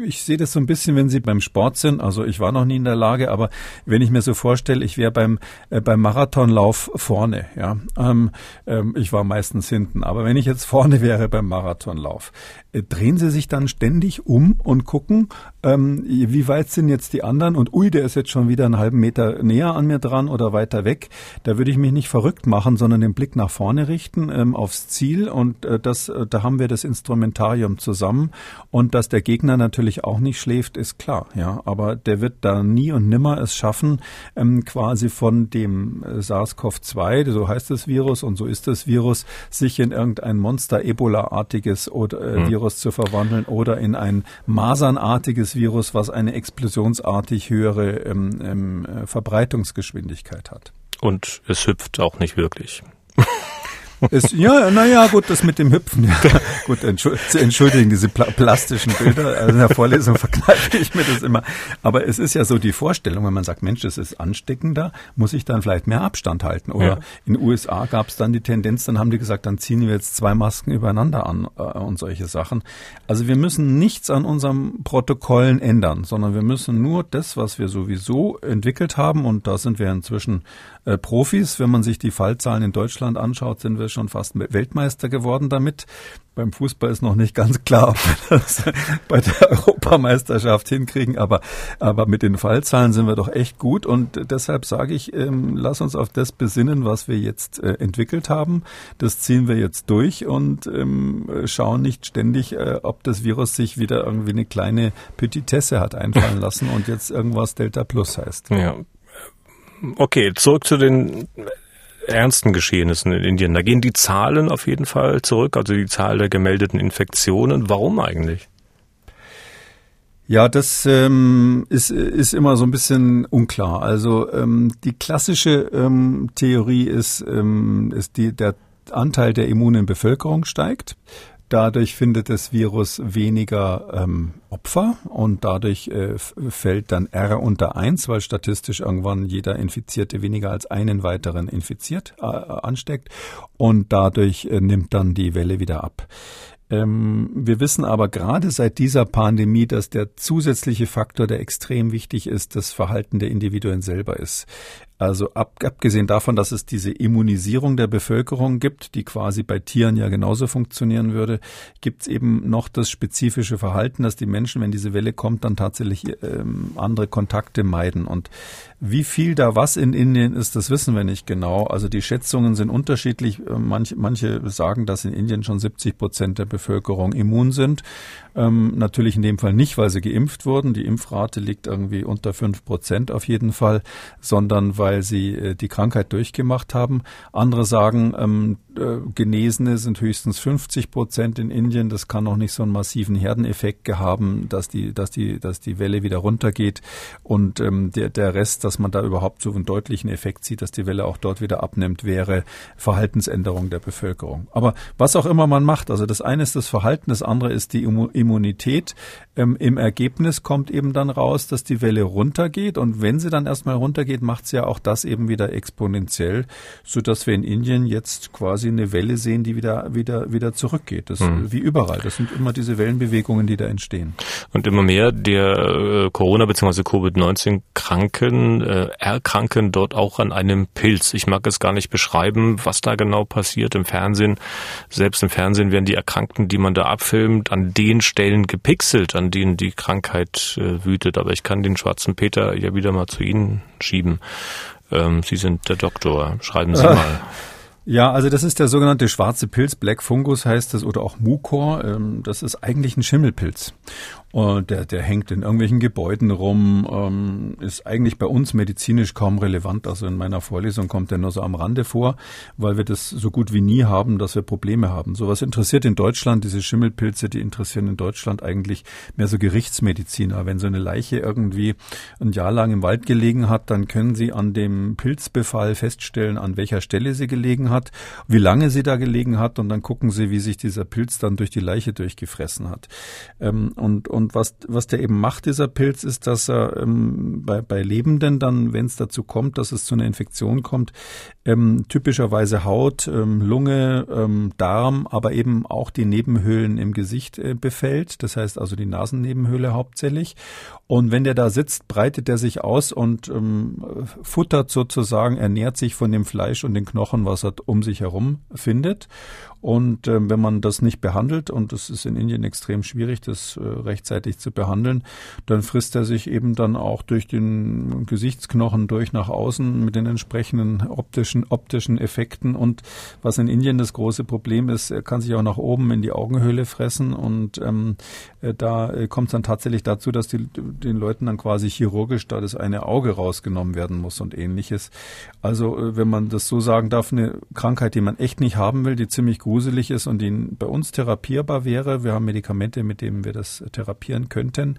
[0.05, 2.01] ich sehe das so ein bisschen, wenn Sie beim Sport sind.
[2.01, 3.49] Also ich war noch nie in der Lage, aber
[3.85, 7.45] wenn ich mir so vorstelle, ich wäre beim äh, beim Marathonlauf vorne.
[7.55, 8.31] Ja, ähm,
[8.65, 10.03] ähm, ich war meistens hinten.
[10.03, 12.31] Aber wenn ich jetzt vorne wäre beim Marathonlauf,
[12.71, 15.29] äh, drehen Sie sich dann ständig um und gucken,
[15.63, 17.55] ähm, wie weit sind jetzt die anderen?
[17.55, 20.53] Und ui, der ist jetzt schon wieder einen halben Meter näher an mir dran oder
[20.53, 21.09] weiter weg.
[21.43, 25.29] Da würde ich mich nicht verrückt machen, sondern den Blick nach vorne richten aufs Ziel.
[25.29, 28.31] Und äh, das, äh, da haben wir das Instrumentarium zusammen.
[28.71, 31.27] Und dass der Gegner natürlich auch nicht schläft, ist klar.
[31.35, 34.01] Ja, aber der wird da nie und nimmer es schaffen,
[34.35, 39.25] ähm, quasi von dem äh, SARS-CoV-2, so heißt das Virus und so ist das Virus,
[39.49, 42.49] sich in irgendein Monster-Ebola-artiges äh, mhm.
[42.49, 49.07] Virus zu verwandeln oder in ein Masernartiges Virus, was eine explosionsartig höhere ähm, ähm, äh,
[49.07, 50.73] Verbreitungsgeschwindigkeit hat.
[51.01, 52.83] Und es hüpft auch nicht wirklich.
[54.11, 56.03] Es, ja, naja, gut, das mit dem Hüpfen.
[56.05, 56.39] Ja.
[56.65, 59.37] gut, entschuldigen diese pla plastischen Bilder.
[59.37, 61.43] Also in der Vorlesung verkneife ich mir das immer.
[61.81, 65.33] Aber es ist ja so die Vorstellung, wenn man sagt, Mensch, das ist ansteckender, muss
[65.33, 66.71] ich dann vielleicht mehr Abstand halten.
[66.71, 66.99] Oder ja.
[67.25, 69.89] in den USA gab es dann die Tendenz, dann haben die gesagt, dann ziehen wir
[69.89, 72.63] jetzt zwei Masken übereinander an äh, und solche Sachen.
[73.07, 77.67] Also wir müssen nichts an unserem Protokollen ändern, sondern wir müssen nur das, was wir
[77.67, 80.43] sowieso entwickelt haben, und da sind wir inzwischen
[80.87, 81.59] äh, Profis.
[81.59, 85.85] Wenn man sich die Fallzahlen in Deutschland anschaut, sind wir schon fast Weltmeister geworden damit.
[86.33, 87.97] Beim Fußball ist noch nicht ganz klar, ob
[88.29, 88.63] wir das
[89.07, 91.41] bei der Europameisterschaft hinkriegen, aber,
[91.79, 95.81] aber mit den Fallzahlen sind wir doch echt gut und deshalb sage ich, ähm, lass
[95.81, 98.63] uns auf das besinnen, was wir jetzt äh, entwickelt haben.
[98.99, 103.79] Das ziehen wir jetzt durch und ähm, schauen nicht ständig, äh, ob das Virus sich
[103.79, 108.51] wieder irgendwie eine kleine Petitesse hat einfallen lassen und jetzt irgendwas Delta Plus heißt.
[108.51, 108.75] Ja,
[109.97, 111.27] Okay, zurück zu den
[112.07, 113.53] ernsten Geschehnissen in Indien.
[113.53, 117.69] Da gehen die Zahlen auf jeden Fall zurück, also die Zahl der gemeldeten Infektionen.
[117.69, 118.47] Warum eigentlich?
[120.29, 123.81] Ja, das ähm, ist, ist immer so ein bisschen unklar.
[123.81, 128.55] Also ähm, die klassische ähm, Theorie ist, ähm, ist die, der
[128.91, 130.97] Anteil der immunen Bevölkerung steigt.
[131.49, 138.09] Dadurch findet das Virus weniger ähm, Opfer und dadurch äh, fällt dann R unter eins,
[138.09, 143.09] weil statistisch irgendwann jeder Infizierte weniger als einen weiteren infiziert äh, ansteckt
[143.55, 146.07] und dadurch äh, nimmt dann die Welle wieder ab.
[146.69, 152.27] Ähm, wir wissen aber gerade seit dieser Pandemie, dass der zusätzliche Faktor, der extrem wichtig
[152.27, 154.47] ist, das Verhalten der Individuen selber ist.
[154.99, 159.95] Also ab, abgesehen davon, dass es diese Immunisierung der Bevölkerung gibt, die quasi bei Tieren
[159.95, 161.39] ja genauso funktionieren würde,
[161.81, 165.55] gibt es eben noch das spezifische Verhalten, dass die Menschen, wenn diese Welle kommt, dann
[165.55, 168.05] tatsächlich ähm, andere Kontakte meiden.
[168.05, 168.31] Und
[168.79, 171.65] wie viel da was in Indien ist, das wissen wir nicht genau.
[171.65, 173.39] Also die Schätzungen sind unterschiedlich.
[173.57, 177.83] Manche, manche sagen, dass in Indien schon 70 Prozent der Bevölkerung immun sind.
[178.37, 180.75] Ähm, natürlich in dem Fall nicht, weil sie geimpft wurden.
[180.75, 183.81] Die Impfrate liegt irgendwie unter fünf Prozent auf jeden Fall,
[184.21, 187.01] sondern weil sie äh, die Krankheit durchgemacht haben.
[187.33, 191.89] Andere sagen, ähm, äh, Genesene sind höchstens 50 Prozent in Indien.
[191.89, 195.79] Das kann noch nicht so einen massiven Herdeneffekt haben, dass die, dass die, dass die
[195.79, 196.81] Welle wieder runtergeht.
[197.23, 200.69] Und ähm, der, der Rest, dass man da überhaupt so einen deutlichen Effekt sieht, dass
[200.69, 202.43] die Welle auch dort wieder abnimmt, wäre
[202.75, 204.47] Verhaltensänderung der Bevölkerung.
[204.51, 207.73] Aber was auch immer man macht, also das eine ist das Verhalten, das andere ist
[207.73, 207.81] die
[208.27, 208.93] Immunität.
[209.37, 212.77] Ähm, Im Ergebnis kommt eben dann raus, dass die Welle runtergeht.
[212.77, 216.45] Und wenn sie dann erstmal runtergeht, macht sie ja auch das eben wieder exponentiell,
[216.83, 221.09] so dass wir in Indien jetzt quasi eine Welle sehen, die wieder, wieder, wieder zurückgeht.
[221.09, 221.51] Das mhm.
[221.51, 221.99] wie überall.
[222.03, 224.15] Das sind immer diese Wellenbewegungen, die da entstehen.
[224.53, 226.81] Und immer mehr der äh, Corona- bzw.
[226.83, 231.13] Covid-19-Kranken äh, erkranken dort auch an einem Pilz.
[231.13, 234.39] Ich mag es gar nicht beschreiben, was da genau passiert im Fernsehen.
[234.89, 239.29] Selbst im Fernsehen werden die Erkrankten, die man da abfilmt, an den Stellen gepixelt, an
[239.31, 241.17] denen die Krankheit äh, wütet.
[241.17, 244.19] Aber ich kann den schwarzen Peter ja wieder mal zu Ihnen schieben.
[244.91, 246.37] Ähm, Sie sind der Doktor.
[246.41, 247.21] Schreiben Sie mal.
[247.89, 251.85] Ja, also das ist der sogenannte schwarze Pilz, Black Fungus heißt das, oder auch Mukor.
[251.85, 253.73] Ähm, das ist eigentlich ein Schimmelpilz.
[254.37, 259.39] Und der, der hängt in irgendwelchen Gebäuden rum, ähm, ist eigentlich bei uns medizinisch kaum
[259.39, 259.87] relevant.
[259.87, 262.17] Also in meiner Vorlesung kommt er nur so am Rande vor,
[262.55, 265.15] weil wir das so gut wie nie haben, dass wir Probleme haben.
[265.15, 268.83] Sowas interessiert in Deutschland, diese Schimmelpilze, die interessieren in Deutschland eigentlich
[269.15, 270.45] mehr so Gerichtsmediziner.
[270.45, 271.73] Wenn so eine Leiche irgendwie
[272.19, 276.57] ein Jahr lang im Wald gelegen hat, dann können sie an dem Pilzbefall feststellen, an
[276.57, 277.91] welcher Stelle sie gelegen hat,
[278.27, 281.37] wie lange sie da gelegen hat und dann gucken sie, wie sich dieser Pilz dann
[281.37, 282.87] durch die Leiche durchgefressen hat.
[283.39, 287.61] Ähm, und und was, was der eben macht, dieser Pilz, ist, dass er ähm, bei,
[287.61, 290.93] bei Lebenden dann, wenn es dazu kommt, dass es zu einer Infektion kommt,
[291.45, 297.53] ähm, typischerweise Haut, ähm, Lunge, ähm, Darm, aber eben auch die Nebenhöhlen im Gesicht äh,
[297.53, 298.23] befällt.
[298.23, 300.35] Das heißt also die Nasennebenhöhle hauptsächlich.
[300.87, 303.83] Und wenn der da sitzt, breitet er sich aus und ähm,
[304.21, 308.39] futtert sozusagen, ernährt sich von dem Fleisch und den Knochen, was er um sich herum
[308.53, 309.07] findet.
[309.67, 313.57] Und äh, wenn man das nicht behandelt, und das ist in Indien extrem schwierig, das
[313.57, 315.03] äh, rechtzeitig zu behandeln,
[315.45, 320.05] dann frisst er sich eben dann auch durch den Gesichtsknochen durch nach außen mit den
[320.05, 322.55] entsprechenden optischen, optischen Effekten.
[322.55, 322.81] Und
[323.21, 326.13] was in Indien das große Problem ist, er kann sich auch nach oben in die
[326.13, 327.11] Augenhöhle fressen.
[327.11, 327.97] Und ähm,
[328.39, 332.25] äh, da äh, kommt es dann tatsächlich dazu, dass die, den Leuten dann quasi chirurgisch
[332.25, 334.91] da das eine Auge rausgenommen werden muss und ähnliches.
[335.41, 338.85] Also äh, wenn man das so sagen darf, eine Krankheit, die man echt nicht haben
[338.85, 342.03] will, die ziemlich gruselig ist und die bei uns therapierbar wäre.
[342.03, 344.77] Wir haben Medikamente, mit denen wir das therapieren könnten.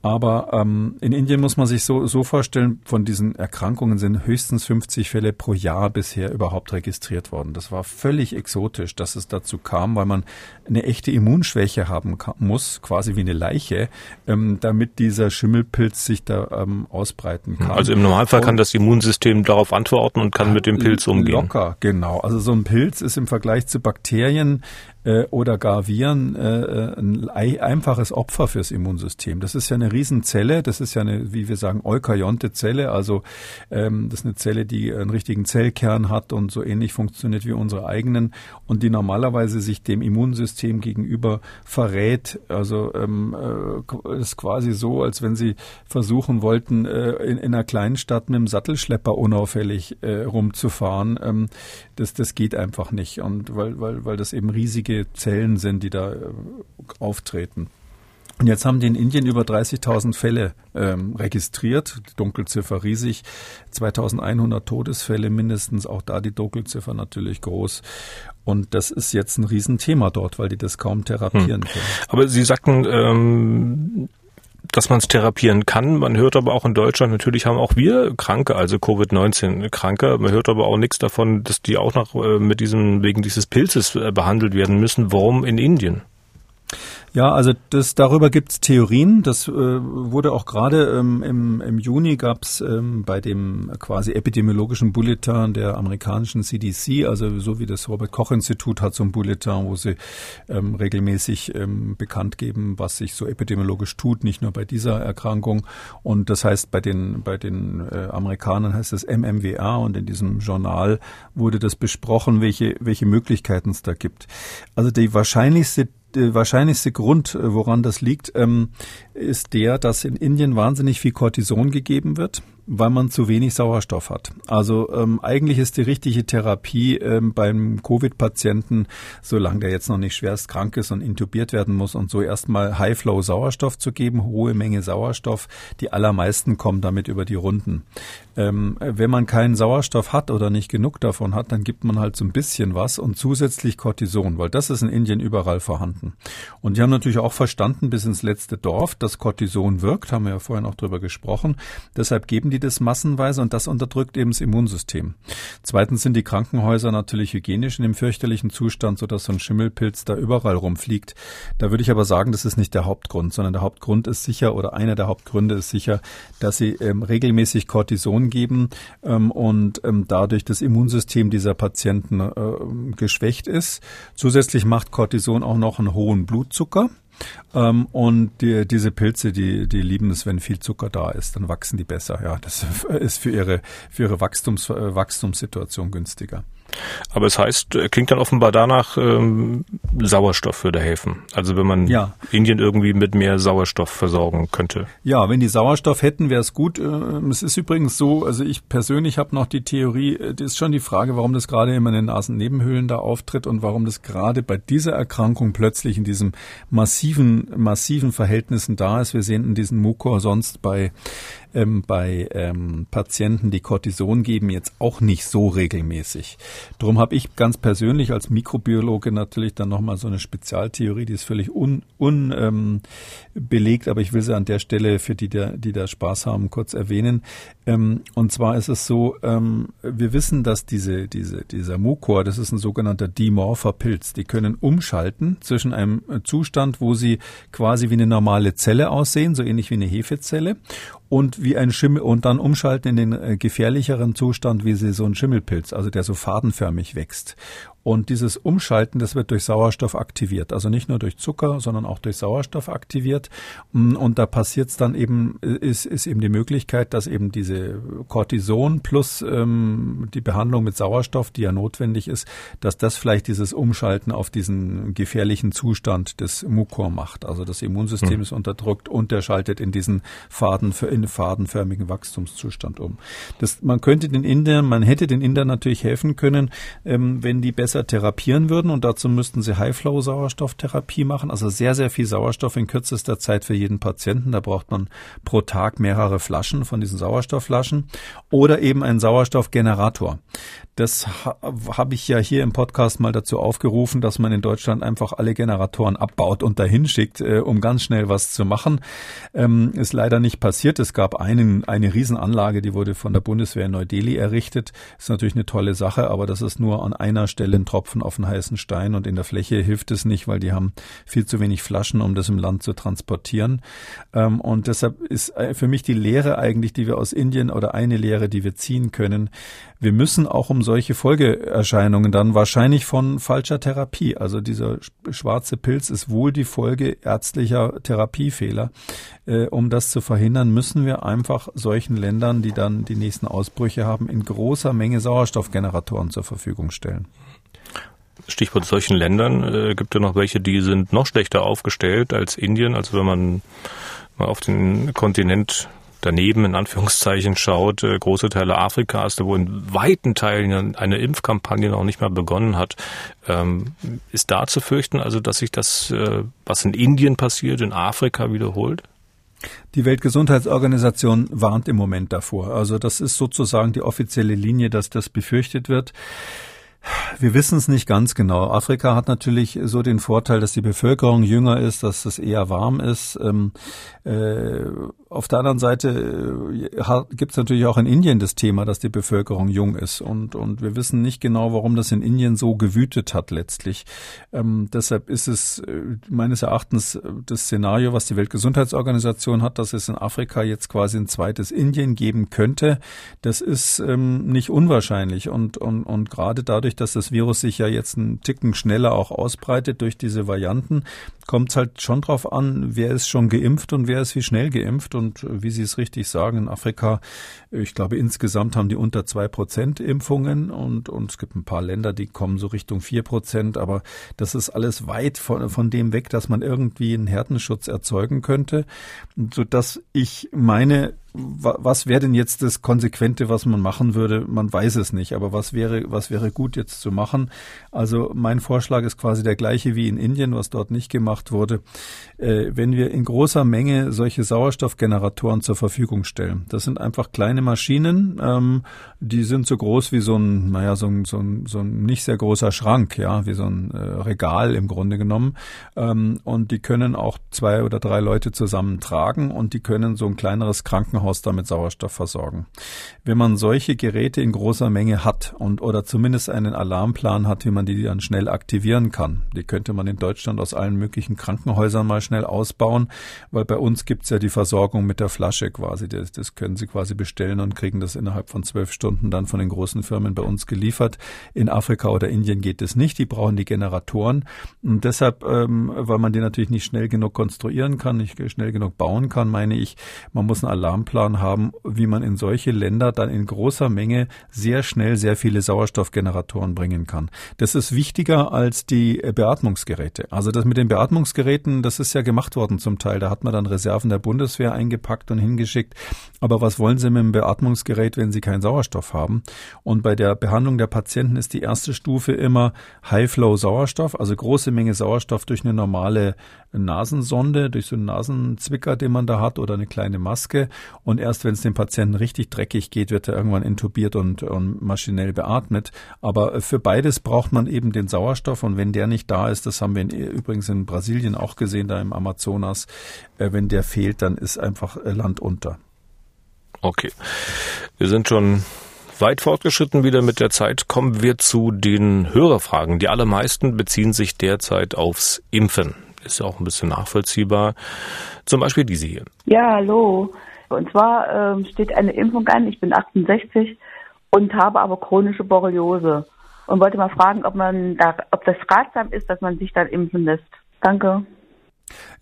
[0.00, 4.64] Aber ähm, in Indien muss man sich so, so vorstellen, von diesen Erkrankungen sind höchstens
[4.64, 7.52] 50 Fälle pro Jahr bisher überhaupt registriert worden.
[7.52, 10.24] Das war völlig exotisch, dass es dazu kam, weil man
[10.68, 13.88] eine echte Immunschwäche haben kann, muss, quasi wie eine Leiche,
[14.28, 17.72] ähm, damit dieser Schimmelpilz sich da ähm, ausbreiten kann.
[17.72, 21.34] Also im Normalfall und, kann das Immunsystem darauf antworten und kann mit dem Pilz umgehen.
[21.34, 22.20] Locker, genau.
[22.20, 24.62] Also so ein Pilz ist im Vergleich zu Bakterien
[25.08, 29.40] äh, oder gar Viren äh, äh ein einfaches Opfer fürs Immunsystem.
[29.40, 33.22] Das ist ja eine Riesenzelle, das ist ja eine, wie wir sagen, eukaryonte Zelle, also
[33.70, 37.52] ähm, das ist eine Zelle, die einen richtigen Zellkern hat und so ähnlich funktioniert wie
[37.52, 38.34] unsere eigenen
[38.66, 42.40] und die normalerweise sich dem Immunsystem gegenüber verrät.
[42.48, 45.54] Also ähm, äh, ist quasi so, als wenn sie
[45.86, 51.18] versuchen wollten, äh, in, in einer kleinen Stadt mit einem Sattelschlepper unauffällig äh, rumzufahren.
[51.22, 51.48] Ähm,
[51.96, 55.90] das, das geht einfach nicht und weil, weil, weil das eben riesige Zellen sind, die
[55.90, 56.16] da äh,
[56.98, 57.68] auftreten.
[58.38, 63.22] Und jetzt haben die in Indien über 30.000 Fälle ähm, registriert, die Dunkelziffer riesig,
[63.74, 67.82] 2.100 Todesfälle mindestens, auch da die Dunkelziffer natürlich groß.
[68.44, 71.68] Und das ist jetzt ein Riesenthema dort, weil die das kaum therapieren hm.
[71.68, 71.84] können.
[72.06, 74.08] Aber Sie sagten, ähm,
[74.72, 75.96] dass man es therapieren kann.
[75.96, 80.18] Man hört aber auch in Deutschland, natürlich haben auch wir Kranke, also Covid-19-Kranke.
[80.18, 83.46] Man hört aber auch nichts davon, dass die auch noch äh, mit diesem, wegen dieses
[83.46, 85.12] Pilzes äh, behandelt werden müssen.
[85.12, 86.02] Warum in Indien?
[87.14, 89.22] Ja, also das darüber gibt es Theorien.
[89.22, 94.12] Das äh, wurde auch gerade ähm, im, im Juni gab es ähm, bei dem quasi
[94.12, 99.12] epidemiologischen Bulletin der amerikanischen CDC, also so wie das Robert Koch Institut hat so ein
[99.12, 99.96] Bulletin, wo sie
[100.48, 105.66] ähm, regelmäßig ähm, bekannt geben, was sich so epidemiologisch tut, nicht nur bei dieser Erkrankung.
[106.02, 110.40] Und das heißt bei den bei den äh, Amerikanern heißt es MMWA und in diesem
[110.40, 111.00] Journal
[111.34, 114.26] wurde das besprochen, welche welche Möglichkeiten es da gibt.
[114.74, 118.70] Also die wahrscheinlichste der wahrscheinlichste Grund, äh, woran das liegt, ähm,
[119.14, 124.10] ist der, dass in Indien wahnsinnig viel Cortison gegeben wird weil man zu wenig Sauerstoff
[124.10, 124.30] hat.
[124.46, 128.86] Also ähm, eigentlich ist die richtige Therapie ähm, beim Covid-Patienten,
[129.22, 132.78] solange der jetzt noch nicht schwerst krank ist und intubiert werden muss und so erstmal
[132.78, 135.48] High-Flow-Sauerstoff zu geben, hohe Menge Sauerstoff.
[135.80, 137.84] Die allermeisten kommen damit über die Runden.
[138.36, 142.16] Ähm, wenn man keinen Sauerstoff hat oder nicht genug davon hat, dann gibt man halt
[142.16, 146.12] so ein bisschen was und zusätzlich Cortison, weil das ist in Indien überall vorhanden.
[146.60, 150.32] Und die haben natürlich auch verstanden bis ins letzte Dorf, dass Cortison wirkt, haben wir
[150.32, 151.56] ja vorhin auch drüber gesprochen.
[151.96, 155.14] Deshalb geben die das massenweise und das unterdrückt eben das Immunsystem.
[155.62, 160.16] Zweitens sind die Krankenhäuser natürlich hygienisch in dem fürchterlichen Zustand, sodass so ein Schimmelpilz da
[160.16, 161.14] überall rumfliegt.
[161.58, 164.54] Da würde ich aber sagen, das ist nicht der Hauptgrund, sondern der Hauptgrund ist sicher
[164.54, 166.00] oder einer der Hauptgründe ist sicher,
[166.40, 168.70] dass sie ähm, regelmäßig Cortison geben
[169.02, 173.82] ähm, und ähm, dadurch das Immunsystem dieser Patienten äh, geschwächt ist.
[174.14, 176.90] Zusätzlich macht Cortison auch noch einen hohen Blutzucker.
[177.54, 181.48] Ähm, und die, diese Pilze, die, die lieben es, wenn viel Zucker da ist, dann
[181.48, 182.20] wachsen die besser.
[182.22, 182.66] Ja, das
[183.00, 186.44] ist für ihre, für ihre Wachstums, äh, Wachstumssituation günstiger.
[187.10, 189.64] Aber es heißt, äh, klingt dann offenbar danach, ähm,
[189.98, 191.22] Sauerstoff würde helfen.
[191.32, 192.14] Also wenn man ja.
[192.30, 194.86] Indien irgendwie mit mehr Sauerstoff versorgen könnte.
[195.02, 196.78] Ja, wenn die Sauerstoff hätten, wäre es gut.
[196.78, 196.82] Äh,
[197.30, 200.72] es ist übrigens so, also ich persönlich habe noch die Theorie, äh, das ist schon
[200.72, 204.42] die Frage, warum das gerade immer in den Nasennebenhöhlen da auftritt und warum das gerade
[204.42, 206.32] bei dieser Erkrankung plötzlich in diesem
[206.70, 209.14] massiven, massiven Verhältnissen da ist.
[209.14, 210.92] Wir sehen in diesem Mukor sonst bei
[211.58, 216.38] ähm, bei ähm, Patienten, die Cortison geben, jetzt auch nicht so regelmäßig.
[216.78, 221.24] Darum habe ich ganz persönlich als Mikrobiologe natürlich dann nochmal so eine Spezialtheorie, die ist
[221.24, 222.80] völlig un, un ähm,
[223.86, 227.22] aber ich will sie an der Stelle für die, die da Spaß haben, kurz erwähnen.
[227.68, 232.38] Ähm, und zwar ist es so, ähm, wir wissen, dass diese, diese, dieser Mucor, das
[232.38, 237.18] ist ein sogenannter dimorpher Pilz, die können umschalten zwischen einem Zustand, wo sie
[237.52, 240.56] quasi wie eine normale Zelle aussehen, so ähnlich wie eine Hefezelle,
[241.10, 245.04] und wie ein Schimmel und dann umschalten in den äh, gefährlicheren Zustand, wie sie so
[245.04, 247.36] ein Schimmelpilz, also der so fadenförmig wächst.
[247.84, 250.52] Und dieses Umschalten, das wird durch Sauerstoff aktiviert.
[250.52, 253.30] Also nicht nur durch Zucker, sondern auch durch Sauerstoff aktiviert.
[253.72, 257.80] Mm, und da passiert es dann eben, ist, ist eben die Möglichkeit, dass eben diese
[258.08, 262.28] Cortison plus ähm, die Behandlung mit Sauerstoff, die ja notwendig ist,
[262.60, 267.24] dass das vielleicht dieses Umschalten auf diesen gefährlichen Zustand des Mukor macht.
[267.24, 268.22] Also das Immunsystem mhm.
[268.22, 272.98] ist unterdrückt und der schaltet in diesen Faden, in fadenförmigen Wachstumszustand um.
[273.38, 276.50] Das, man könnte den Indern, man hätte den Indern natürlich helfen können,
[276.84, 281.74] ähm, wenn die besser besser therapieren würden und dazu müssten sie High-Flow-Sauerstofftherapie machen, also sehr,
[281.74, 284.32] sehr viel Sauerstoff in kürzester Zeit für jeden Patienten.
[284.32, 284.88] Da braucht man
[285.26, 287.88] pro Tag mehrere Flaschen von diesen Sauerstoffflaschen
[288.30, 290.18] oder eben einen Sauerstoffgenerator.
[290.78, 295.12] Das habe ich ja hier im Podcast mal dazu aufgerufen, dass man in Deutschland einfach
[295.12, 298.80] alle Generatoren abbaut und dahin schickt, äh, um ganz schnell was zu machen.
[299.34, 300.78] Ähm, ist leider nicht passiert.
[300.78, 304.72] Es gab einen, eine Riesenanlage, die wurde von der Bundeswehr in Neu-Delhi errichtet.
[304.98, 308.16] Ist natürlich eine tolle Sache, aber das ist nur an einer Stelle ein Tropfen auf
[308.16, 310.74] einen heißen Stein und in der Fläche hilft es nicht, weil die haben
[311.04, 313.62] viel zu wenig Flaschen, um das im Land zu transportieren.
[314.12, 317.74] Ähm, und deshalb ist äh, für mich die Lehre eigentlich, die wir aus Indien oder
[317.74, 319.30] eine Lehre, die wir ziehen können,
[319.80, 324.16] wir müssen auch um solche Folgeerscheinungen dann wahrscheinlich von falscher Therapie.
[324.16, 324.78] Also dieser
[325.10, 328.70] schwarze Pilz ist wohl die Folge ärztlicher Therapiefehler.
[329.26, 333.86] Äh, um das zu verhindern, müssen wir einfach solchen Ländern, die dann die nächsten Ausbrüche
[333.86, 337.06] haben, in großer Menge Sauerstoffgeneratoren zur Verfügung stellen.
[338.26, 342.74] Stichwort solchen Ländern, äh, gibt ja noch welche, die sind noch schlechter aufgestellt als Indien.
[342.74, 343.42] Also wenn man
[344.18, 345.68] mal auf den Kontinent
[346.00, 351.84] daneben in Anführungszeichen schaut, äh, große Teile Afrikas, wo in weiten Teilen eine Impfkampagne noch
[351.84, 352.76] nicht mal begonnen hat,
[353.26, 353.72] ähm,
[354.12, 358.32] ist da zu fürchten, also dass sich das, äh, was in Indien passiert, in Afrika
[358.32, 358.82] wiederholt?
[359.74, 362.54] Die Weltgesundheitsorganisation warnt im Moment davor.
[362.54, 365.92] Also das ist sozusagen die offizielle Linie, dass das befürchtet wird.
[367.18, 368.50] wir wissen es nicht ganz genau.
[368.50, 372.80] Afrika hat natürlich so den Vorteil, dass die Bevölkerung jünger ist, dass es eher warm
[372.80, 373.18] ist.
[373.20, 373.52] Ähm,
[374.04, 374.64] äh,
[375.10, 378.88] auf der anderen Seite äh, gibt es natürlich auch in Indien das Thema, dass die
[378.88, 380.00] Bevölkerung jung ist.
[380.00, 383.86] Und, und wir wissen nicht genau, warum das in Indien so gewütet hat letztlich.
[384.32, 389.72] Ähm, deshalb ist es äh, meines Erachtens äh, das Szenario, was die Weltgesundheitsorganisation hat, dass
[389.72, 392.78] es in Afrika jetzt quasi ein zweites Indien geben könnte.
[393.22, 395.30] Das ist ähm, nicht unwahrscheinlich.
[395.30, 399.10] Und, und, und gerade dadurch, dass das Virus sich ja jetzt einen Ticken schneller auch
[399.10, 400.84] ausbreitet durch diese Varianten,
[401.26, 404.50] kommt es halt schon drauf an, wer ist schon geimpft und wer ist wie schnell
[404.50, 404.94] geimpft.
[404.98, 407.00] Und äh, wie Sie es richtig sagen, in Afrika,
[407.50, 411.62] ich glaube, insgesamt haben die unter zwei Prozent Impfungen und, und es gibt ein paar
[411.62, 413.56] Länder, die kommen so Richtung vier Prozent.
[413.56, 413.82] Aber
[414.16, 418.66] das ist alles weit von, von dem weg, dass man irgendwie einen Härtenschutz erzeugen könnte,
[419.32, 424.24] sodass ich meine, was wäre denn jetzt das Konsequente, was man machen würde?
[424.28, 427.30] Man weiß es nicht, aber was wäre, was wäre gut jetzt zu machen?
[427.72, 431.60] Also mein Vorschlag ist quasi der gleiche wie in Indien, was dort nicht gemacht wurde.
[432.18, 437.42] Äh, wenn wir in großer Menge solche Sauerstoffgeneratoren zur Verfügung stellen, das sind einfach kleine
[437.42, 438.62] Maschinen, ähm,
[439.00, 442.04] die sind so groß wie so ein, naja, so ein, so ein, so ein nicht
[442.04, 445.36] sehr großer Schrank, ja, wie so ein äh, Regal im Grunde genommen.
[445.76, 450.06] Ähm, und die können auch zwei oder drei Leute zusammen tragen und die können so
[450.06, 452.46] ein kleineres Krankenhaus Krankenhaus damit Sauerstoff versorgen.
[453.04, 457.50] Wenn man solche Geräte in großer Menge hat und oder zumindest einen Alarmplan hat, wie
[457.50, 461.86] man die dann schnell aktivieren kann, die könnte man in Deutschland aus allen möglichen Krankenhäusern
[461.86, 462.88] mal schnell ausbauen,
[463.30, 465.88] weil bei uns gibt's ja die Versorgung mit der Flasche quasi.
[465.88, 469.40] Das, das können Sie quasi bestellen und kriegen das innerhalb von zwölf Stunden dann von
[469.40, 470.98] den großen Firmen bei uns geliefert.
[471.34, 472.98] In Afrika oder Indien geht es nicht.
[472.98, 474.24] Die brauchen die Generatoren.
[474.62, 478.76] Und deshalb, ähm, weil man die natürlich nicht schnell genug konstruieren kann, nicht schnell genug
[478.76, 479.76] bauen kann, meine ich,
[480.12, 484.08] man muss einen Alarmplan Fahrplan haben, wie man in solche Länder dann in großer Menge
[484.30, 487.10] sehr schnell sehr viele Sauerstoffgeneratoren bringen kann.
[487.36, 490.10] Das ist wichtiger als die Beatmungsgeräte.
[490.10, 493.00] Also das mit den Beatmungsgeräten, das ist ja gemacht worden zum Teil.
[493.00, 495.74] Da hat man dann Reserven der Bundeswehr eingepackt und hingeschickt.
[496.20, 499.22] Aber was wollen Sie mit dem Beatmungsgerät, wenn Sie keinen Sauerstoff haben?
[499.62, 502.52] Und bei der Behandlung der Patienten ist die erste Stufe immer
[502.90, 506.16] High-Flow-Sauerstoff, also große Menge Sauerstoff durch eine normale
[506.52, 510.48] Nasensonde, durch so einen Nasenzwicker, den man da hat, oder eine kleine Maske.
[510.84, 514.62] Und erst wenn es dem Patienten richtig dreckig geht, wird er irgendwann intubiert und, und
[514.62, 515.72] maschinell beatmet.
[516.00, 518.42] Aber für beides braucht man eben den Sauerstoff.
[518.42, 521.68] Und wenn der nicht da ist, das haben wir in, übrigens in Brasilien auch gesehen,
[521.68, 522.66] da im Amazonas,
[523.18, 525.58] äh, wenn der fehlt, dann ist einfach äh, Land unter.
[526.60, 526.90] Okay.
[527.76, 528.42] Wir sind schon
[528.98, 530.68] weit fortgeschritten wieder mit der Zeit.
[530.68, 532.78] Kommen wir zu den Hörerfragen.
[532.78, 535.74] Die allermeisten beziehen sich derzeit aufs Impfen.
[536.04, 537.54] Ist ja auch ein bisschen nachvollziehbar.
[538.24, 539.04] Zum Beispiel diese hier.
[539.26, 540.12] Ja, hallo.
[540.48, 542.48] Und zwar ähm, steht eine Impfung an.
[542.48, 543.58] Ich bin 68
[544.10, 546.06] und habe aber chronische Borreliose
[546.46, 549.68] und wollte mal fragen, ob man da, ob das ratsam ist, dass man sich dann
[549.68, 550.24] impfen lässt.
[550.62, 551.04] Danke.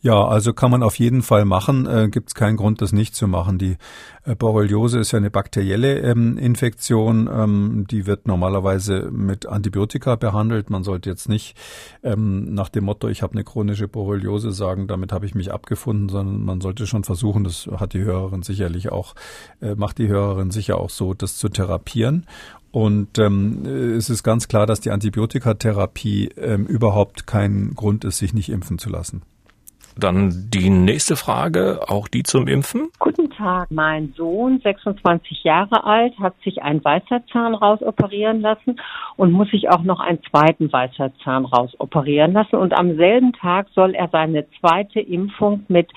[0.03, 1.87] Ja, also kann man auf jeden Fall machen.
[1.87, 3.59] Äh, Gibt es keinen Grund, das nicht zu machen.
[3.59, 3.77] Die
[4.25, 7.29] äh, Borreliose ist ja eine bakterielle ähm, Infektion.
[7.33, 10.71] Ähm, die wird normalerweise mit Antibiotika behandelt.
[10.71, 11.57] Man sollte jetzt nicht
[12.03, 16.09] ähm, nach dem Motto, ich habe eine chronische Borreliose sagen, damit habe ich mich abgefunden,
[16.09, 19.15] sondern man sollte schon versuchen, das hat die Hörerin sicherlich auch,
[19.61, 22.27] äh, macht die Hörerin sicher auch so, das zu therapieren.
[22.71, 28.35] Und ähm, es ist ganz klar, dass die Antibiotikatherapie ähm, überhaupt kein Grund ist, sich
[28.35, 29.23] nicht impfen zu lassen.
[29.99, 32.91] Dann die nächste Frage, auch die zum Impfen.
[32.99, 38.79] Guten Tag, mein Sohn, 26 Jahre alt, hat sich einen Weisheitszahn rausoperieren lassen
[39.17, 42.57] und muss sich auch noch einen zweiten Weisheitszahn rausoperieren lassen.
[42.57, 45.91] Und am selben Tag soll er seine zweite Impfung mit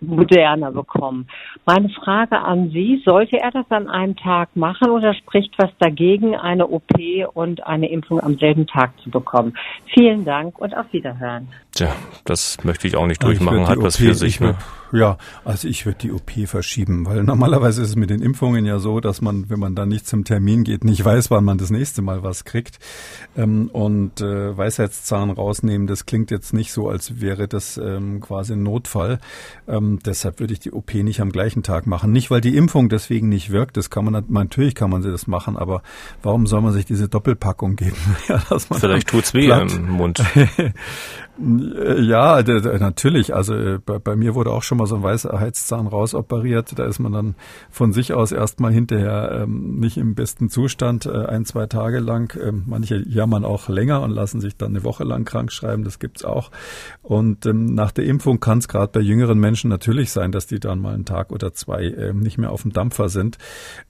[0.00, 1.26] moderner bekommen.
[1.66, 6.36] Meine Frage an Sie, sollte er das an einem Tag machen oder spricht was dagegen,
[6.36, 6.92] eine OP
[7.32, 9.56] und eine Impfung am selben Tag zu bekommen?
[9.86, 11.48] Vielen Dank und auf Wiederhören.
[11.74, 11.94] Tja,
[12.24, 14.38] das möchte ich auch nicht durchmachen, hat was für sich.
[14.38, 14.56] Ne?
[14.94, 18.78] Ja, also ich würde die OP verschieben, weil normalerweise ist es mit den Impfungen ja
[18.78, 21.70] so, dass man, wenn man dann nicht zum Termin geht, nicht weiß, wann man das
[21.70, 22.78] nächste Mal was kriegt.
[23.36, 28.52] Ähm, und äh, Weisheitszahn rausnehmen, das klingt jetzt nicht so, als wäre das ähm, quasi
[28.52, 29.18] ein Notfall.
[29.66, 32.12] Ähm, deshalb würde ich die OP nicht am gleichen Tag machen.
[32.12, 35.26] Nicht, weil die Impfung deswegen nicht wirkt, das kann man natürlich kann man sie das
[35.26, 35.82] machen, aber
[36.22, 37.96] warum soll man sich diese Doppelpackung geben?
[38.28, 39.72] ja, Vielleicht tut's weh platt.
[39.72, 40.22] im Mund.
[41.36, 43.34] Ja, natürlich.
[43.34, 46.78] Also äh, bei, mir wurde auch schon mal so ein weißer Heizzahn rausoperiert.
[46.78, 47.34] Da ist man dann
[47.70, 52.38] von sich aus erstmal hinterher ähm, nicht im besten Zustand, äh, ein, zwei Tage lang.
[52.40, 55.82] Ähm, manche jammern auch länger und lassen sich dann eine Woche lang krank schreiben.
[55.82, 56.52] Das gibt's auch.
[57.02, 60.60] Und ähm, nach der Impfung kann es gerade bei jüngeren Menschen natürlich sein, dass die
[60.60, 63.38] dann mal einen Tag oder zwei ähm, nicht mehr auf dem Dampfer sind.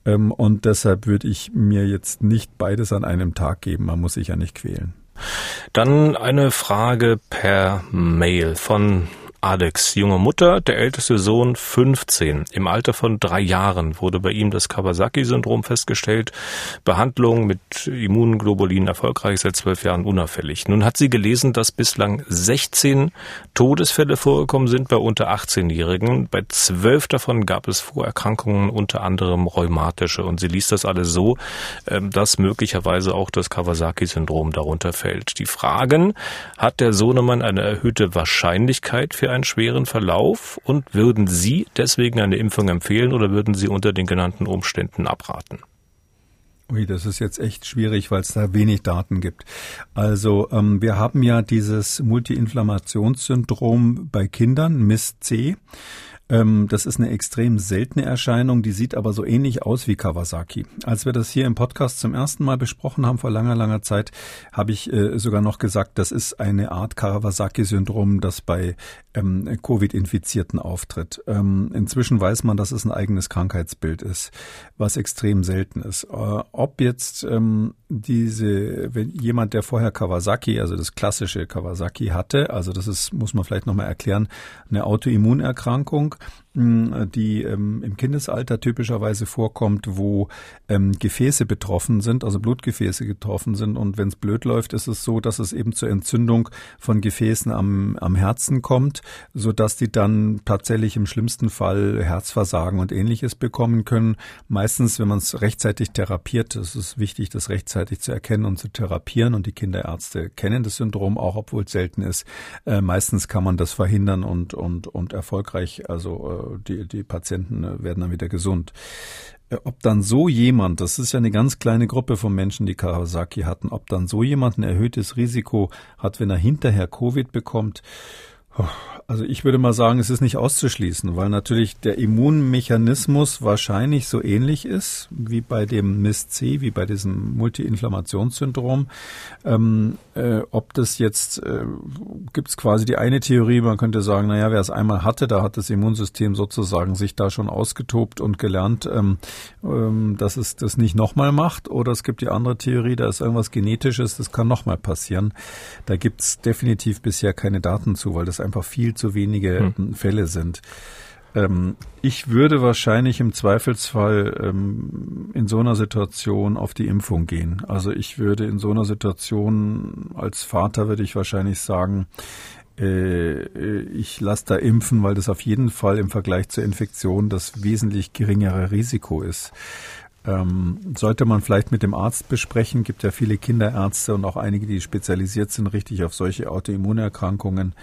[0.03, 3.85] Ähm, und deshalb würde ich mir jetzt nicht beides an einem Tag geben.
[3.85, 5.04] Man muss sich ja nicht quälen.
[5.73, 9.07] Dann eine Frage per Mail von
[9.45, 12.45] Alex, junge Mutter, der älteste Sohn 15.
[12.51, 16.31] Im Alter von drei Jahren wurde bei ihm das Kawasaki-Syndrom festgestellt.
[16.83, 20.67] Behandlung mit Immunglobulin erfolgreich seit zwölf Jahren unauffällig.
[20.67, 23.11] Nun hat sie gelesen, dass bislang 16
[23.53, 26.27] Todesfälle vorgekommen sind bei unter 18-Jährigen.
[26.27, 30.23] Bei zwölf davon gab es Vorerkrankungen, unter anderem rheumatische.
[30.23, 31.37] Und sie liest das alles so,
[31.87, 35.37] ähm, dass möglicherweise auch das Kawasaki-Syndrom darunter fällt.
[35.37, 36.15] Die Fragen,
[36.57, 42.37] hat der Sohnemann eine erhöhte Wahrscheinlichkeit für einen schweren Verlauf und würden Sie deswegen eine
[42.37, 45.59] Impfung empfehlen oder würden Sie unter den genannten Umständen abraten?
[46.71, 49.45] Ui, das ist jetzt echt schwierig, weil es da wenig Daten gibt.
[49.93, 55.57] Also ähm, wir haben ja dieses Multiinflammationssyndrom bei Kindern, MIS-C.
[56.27, 60.65] Ähm, das ist eine extrem seltene Erscheinung, die sieht aber so ähnlich aus wie Kawasaki.
[60.83, 64.11] Als wir das hier im Podcast zum ersten Mal besprochen haben vor langer, langer Zeit,
[64.51, 68.75] habe ich äh, sogar noch gesagt, das ist eine Art Kawasaki-Syndrom, das bei
[69.13, 71.21] ähm, Covid-Infizierten auftritt.
[71.27, 74.31] Ähm, inzwischen weiß man, dass es ein eigenes Krankheitsbild ist,
[74.77, 76.05] was extrem selten ist.
[76.05, 76.07] Äh,
[76.51, 82.71] ob jetzt ähm, diese, wenn jemand, der vorher Kawasaki, also das klassische Kawasaki hatte, also
[82.71, 84.27] das ist, muss man vielleicht nochmal erklären,
[84.69, 90.29] eine Autoimmunerkrankung, Verfügung die ähm, im Kindesalter typischerweise vorkommt, wo
[90.69, 93.77] ähm, Gefäße betroffen sind, also Blutgefäße getroffen sind.
[93.77, 96.49] Und wenn es blöd läuft, ist es so, dass es eben zur Entzündung
[96.79, 99.01] von Gefäßen am, am Herzen kommt,
[99.33, 104.15] so dass die dann tatsächlich im schlimmsten Fall Herzversagen und ähnliches bekommen können.
[104.47, 108.69] Meistens, wenn man es rechtzeitig therapiert, es ist wichtig, das rechtzeitig zu erkennen und zu
[108.69, 109.33] therapieren.
[109.33, 112.25] Und die Kinderärzte kennen das Syndrom auch, obwohl es selten ist.
[112.65, 117.63] Äh, meistens kann man das verhindern und, und, und erfolgreich, also äh, die, die Patienten
[117.63, 118.73] äh, werden dann wieder gesund.
[119.49, 122.75] Äh, ob dann so jemand, das ist ja eine ganz kleine Gruppe von Menschen, die
[122.75, 127.81] Kawasaki hatten, ob dann so jemand ein erhöhtes Risiko hat, wenn er hinterher Covid bekommt,
[129.07, 134.23] also ich würde mal sagen, es ist nicht auszuschließen, weil natürlich der Immunmechanismus wahrscheinlich so
[134.23, 138.87] ähnlich ist wie bei dem MIS-C, wie bei diesem Multiinflammationssyndrom.
[139.43, 141.65] Ähm, äh, ob das jetzt, äh,
[142.33, 145.43] gibt es quasi die eine Theorie, man könnte sagen, naja, wer es einmal hatte, da
[145.43, 149.19] hat das Immunsystem sozusagen sich da schon ausgetobt und gelernt, ähm,
[149.63, 151.69] ähm, dass es das nicht nochmal macht.
[151.69, 155.31] Oder es gibt die andere Theorie, da ist irgendwas Genetisches, das kann nochmal passieren.
[155.85, 159.93] Da gibt es definitiv bisher keine Daten zu, weil das einfach viel zu wenige hm.
[159.93, 160.61] Fälle sind.
[161.35, 167.61] Ähm, ich würde wahrscheinlich im Zweifelsfall ähm, in so einer Situation auf die Impfung gehen.
[167.67, 172.07] Also ich würde in so einer Situation als Vater würde ich wahrscheinlich sagen,
[172.79, 173.43] äh,
[173.93, 178.13] ich lasse da impfen, weil das auf jeden Fall im Vergleich zur Infektion das wesentlich
[178.13, 179.51] geringere Risiko ist.
[180.27, 184.65] Ähm, sollte man vielleicht mit dem Arzt besprechen, gibt ja viele Kinderärzte und auch einige,
[184.65, 187.73] die spezialisiert sind, richtig auf solche Autoimmunerkrankungen.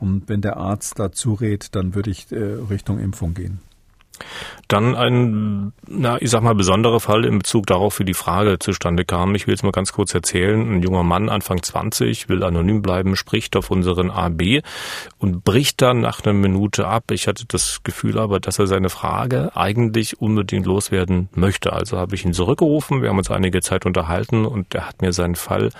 [0.00, 3.60] Und wenn der Arzt dazu rät, dann würde ich äh, Richtung Impfung gehen.
[4.68, 9.04] Dann ein, na, ich sag mal, besonderer Fall in Bezug darauf, wie die Frage zustande
[9.04, 9.34] kam.
[9.34, 10.60] Ich will es mal ganz kurz erzählen.
[10.60, 14.62] Ein junger Mann, Anfang 20, will anonym bleiben, spricht auf unseren AB
[15.18, 17.10] und bricht dann nach einer Minute ab.
[17.10, 21.72] Ich hatte das Gefühl aber, dass er seine Frage eigentlich unbedingt loswerden möchte.
[21.72, 23.02] Also habe ich ihn zurückgerufen.
[23.02, 25.70] Wir haben uns einige Zeit unterhalten und er hat mir seinen Fall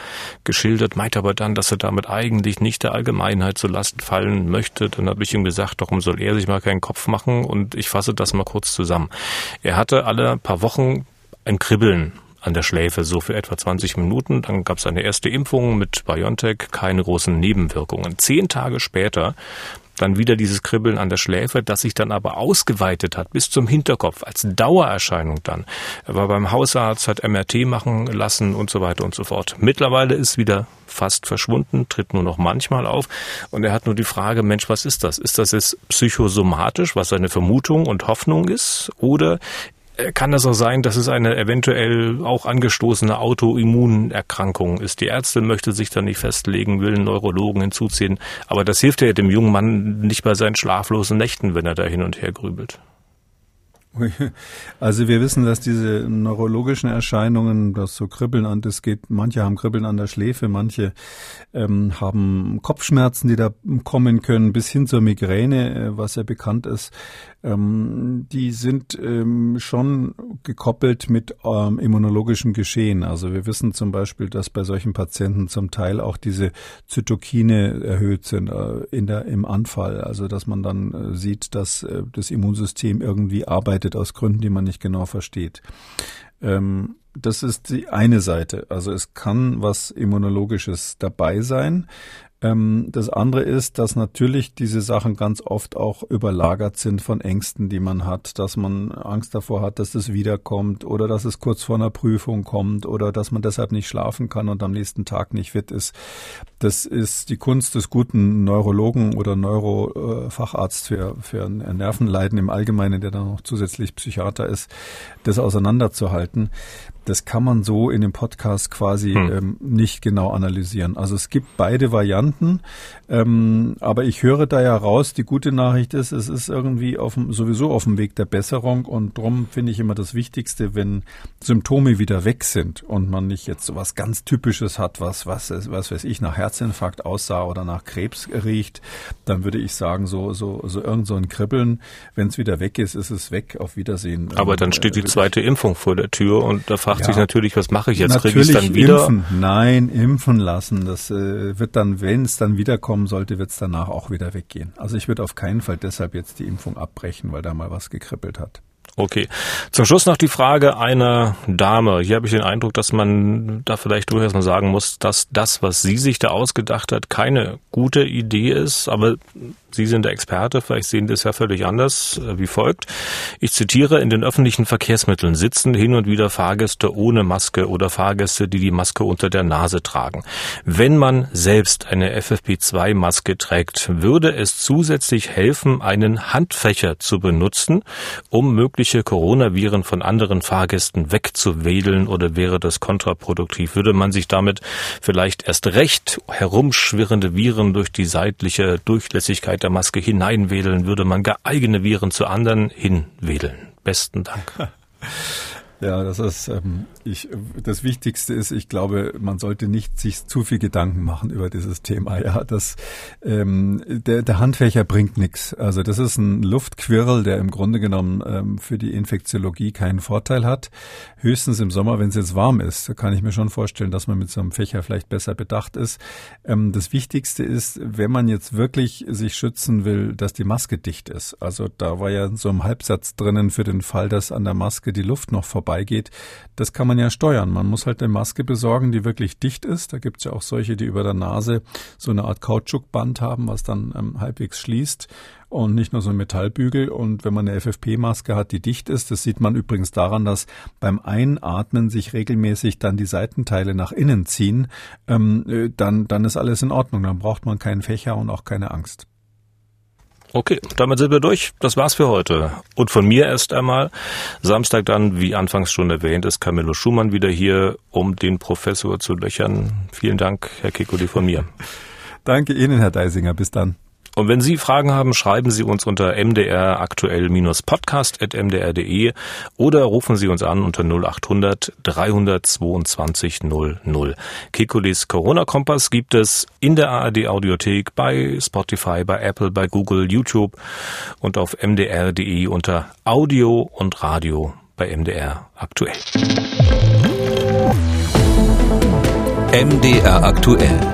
[0.45, 4.91] geschildert, meint aber dann, dass er damit eigentlich nicht der Allgemeinheit zur Last fallen möchte.
[4.91, 7.89] Dann habe ich ihm gesagt, darum soll er sich mal keinen Kopf machen und ich
[7.89, 9.11] fasse das mal kurz zusammen.
[9.62, 11.07] Er hatte alle paar Wochen
[11.45, 14.43] ein Kribbeln an der Schläfe, so für etwa 20 Minuten.
[14.43, 18.18] Dann gab es eine erste Impfung mit BioNTech, keine großen Nebenwirkungen.
[18.18, 19.35] Zehn Tage später
[19.97, 23.66] dann wieder dieses Kribbeln an der Schläfe, das sich dann aber ausgeweitet hat bis zum
[23.66, 25.64] Hinterkopf als Dauererscheinung dann.
[26.07, 29.57] Er war beim Hausarzt, hat MRT machen lassen und so weiter und so fort.
[29.59, 33.09] Mittlerweile ist wieder fast verschwunden, tritt nur noch manchmal auf
[33.51, 35.18] und er hat nur die Frage, Mensch, was ist das?
[35.18, 39.38] Ist das jetzt psychosomatisch, was seine Vermutung und Hoffnung ist oder
[40.14, 45.01] kann das auch sein, dass es eine eventuell auch angestoßene Autoimmunerkrankung ist.
[45.01, 48.18] Die Ärztin möchte sich da nicht festlegen, will einen Neurologen hinzuziehen.
[48.47, 51.84] Aber das hilft ja dem jungen Mann nicht bei seinen schlaflosen Nächten, wenn er da
[51.84, 52.80] hin und her grübelt.
[54.80, 59.57] Also wir wissen, dass diese neurologischen Erscheinungen, das so Kribbeln an, das geht, manche haben
[59.57, 60.92] Kribbeln an der Schläfe, manche
[61.53, 63.51] ähm, haben Kopfschmerzen, die da
[63.84, 66.92] kommen können, bis hin zur Migräne, äh, was ja bekannt ist.
[67.45, 70.14] Ähm, die sind ähm, schon
[70.45, 73.03] gekoppelt mit ähm, immunologischem Geschehen.
[73.03, 76.53] Also wir wissen zum Beispiel, dass bei solchen Patienten zum Teil auch diese
[76.86, 80.01] Zytokine erhöht sind äh, in der, im Anfall.
[80.01, 84.51] Also dass man dann äh, sieht, dass äh, das Immunsystem irgendwie arbeitet aus Gründen, die
[84.51, 85.61] man nicht genau versteht.
[86.40, 88.66] Ähm, das ist die eine Seite.
[88.70, 91.86] Also es kann was Immunologisches dabei sein.
[92.45, 97.70] Ähm, das andere ist, dass natürlich diese Sachen ganz oft auch überlagert sind von Ängsten,
[97.70, 101.62] die man hat, dass man Angst davor hat, dass das wiederkommt oder dass es kurz
[101.62, 105.32] vor einer Prüfung kommt oder dass man deshalb nicht schlafen kann und am nächsten Tag
[105.32, 105.95] nicht fit ist.
[106.59, 113.11] Das ist die Kunst des guten Neurologen oder Neurofacharzt für, für Nervenleiden im Allgemeinen, der
[113.11, 114.70] dann noch zusätzlich Psychiater ist,
[115.22, 116.51] das auseinanderzuhalten
[117.05, 119.32] das kann man so in dem Podcast quasi hm.
[119.32, 120.97] ähm, nicht genau analysieren.
[120.97, 122.34] Also es gibt beide Varianten,
[123.09, 127.14] ähm, aber ich höre da ja raus, die gute Nachricht ist, es ist irgendwie auf
[127.14, 131.03] dem, sowieso auf dem Weg der Besserung und darum finde ich immer das Wichtigste, wenn
[131.43, 135.51] Symptome wieder weg sind und man nicht jetzt so was ganz Typisches hat, was, was,
[135.70, 138.80] was weiß ich, nach Herzinfarkt aussah oder nach Krebs riecht,
[139.24, 141.80] dann würde ich sagen, so, so, so irgend so ein Kribbeln,
[142.14, 144.30] wenn es wieder weg ist, ist es weg, auf Wiedersehen.
[144.37, 147.07] Aber dann steht die äh, zweite Impfung vor der Tür und da fragt ja.
[147.07, 148.18] sich natürlich, was mache ich jetzt?
[148.18, 149.07] Kriege ich dann wieder?
[149.07, 149.24] Impfen.
[149.41, 150.85] Nein, impfen lassen.
[150.85, 154.73] Das äh, wird dann, wenn es dann wiederkommen sollte, wird es danach auch wieder weggehen.
[154.77, 157.91] Also ich würde auf keinen Fall deshalb jetzt die Impfung abbrechen, weil da mal was
[157.91, 158.62] gekribbelt hat.
[158.97, 159.27] Okay.
[159.73, 162.03] Zum Schluss noch die Frage einer Dame.
[162.03, 165.61] Hier habe ich den Eindruck, dass man da vielleicht durchaus mal sagen muss, dass das,
[165.61, 169.17] was sie sich da ausgedacht hat, keine gute Idee ist, aber
[169.75, 172.87] Sie sind der Experte, vielleicht sehen das ja völlig anders, äh, wie folgt.
[173.41, 178.49] Ich zitiere, in den öffentlichen Verkehrsmitteln sitzen hin und wieder Fahrgäste ohne Maske oder Fahrgäste,
[178.49, 180.22] die die Maske unter der Nase tragen.
[180.64, 187.83] Wenn man selbst eine FFP2-Maske trägt, würde es zusätzlich helfen, einen Handfächer zu benutzen,
[188.31, 193.75] um mögliche Coronaviren von anderen Fahrgästen wegzuwedeln oder wäre das kontraproduktiv?
[193.77, 194.61] Würde man sich damit
[195.01, 201.39] vielleicht erst recht herumschwirrende Viren durch die seitliche Durchlässigkeit der Maske hineinwedeln, würde man gar
[201.43, 203.73] eigene Viren zu anderen hinwedeln.
[203.83, 204.53] Besten Dank.
[205.85, 207.28] Ja, das ist ähm, ich,
[207.62, 211.82] das Wichtigste ist, ich glaube, man sollte nicht sich zu viel Gedanken machen über dieses
[211.82, 212.18] Thema.
[212.24, 212.76] Ja, das
[213.22, 215.53] ähm, der, der Handfächer bringt nichts.
[215.53, 220.47] Also das ist ein Luftquirl, der im Grunde genommen ähm, für die Infektiologie keinen Vorteil
[220.47, 220.70] hat.
[221.18, 224.07] Höchstens im Sommer, wenn es jetzt warm ist, da kann ich mir schon vorstellen, dass
[224.07, 226.01] man mit so einem Fächer vielleicht besser bedacht ist.
[226.45, 231.11] Ähm, das Wichtigste ist, wenn man jetzt wirklich sich schützen will, dass die Maske dicht
[231.11, 231.35] ist.
[231.43, 234.95] Also da war ja so ein Halbsatz drinnen für den Fall, dass an der Maske
[234.95, 235.45] die Luft noch
[235.75, 236.11] vorbeigeht.
[236.57, 237.51] Das kann man ja steuern.
[237.51, 239.93] Man muss halt eine Maske besorgen, die wirklich dicht ist.
[239.93, 241.62] Da gibt es ja auch solche, die über der Nase
[241.99, 245.09] so eine Art Kautschukband haben, was dann ähm, halbwegs schließt
[245.49, 246.89] und nicht nur so ein Metallbügel.
[246.91, 250.47] Und wenn man eine FFP-Maske hat, die dicht ist, das sieht man übrigens daran, dass
[250.79, 254.68] beim Einatmen sich regelmäßig dann die Seitenteile nach innen ziehen,
[255.09, 257.03] ähm, äh, dann, dann ist alles in Ordnung.
[257.03, 259.09] Dann braucht man keinen Fächer und auch keine Angst.
[260.37, 261.53] Okay, damit sind wir durch.
[261.61, 262.51] Das war's für heute.
[262.74, 263.93] Und von mir erst einmal.
[264.43, 269.14] Samstag dann, wie anfangs schon erwähnt, ist Camillo Schumann wieder hier, um den Professor zu
[269.14, 269.72] löchern.
[269.93, 271.45] Vielen Dank, Herr Kekuli, von mir.
[272.24, 273.32] Danke Ihnen, Herr Deisinger.
[273.32, 273.76] Bis dann.
[274.17, 279.12] Und wenn Sie Fragen haben, schreiben Sie uns unter mdraktuell-podcast.mdr.de
[279.57, 284.15] oder rufen Sie uns an unter 0800 322 00.
[284.53, 290.57] Kekulis Corona-Kompass gibt es in der ARD Audiothek, bei Spotify, bei Apple, bei Google, YouTube
[291.21, 295.93] und auf mdr.de unter Audio und Radio bei MDR aktuell.
[299.53, 300.93] MDR aktuell.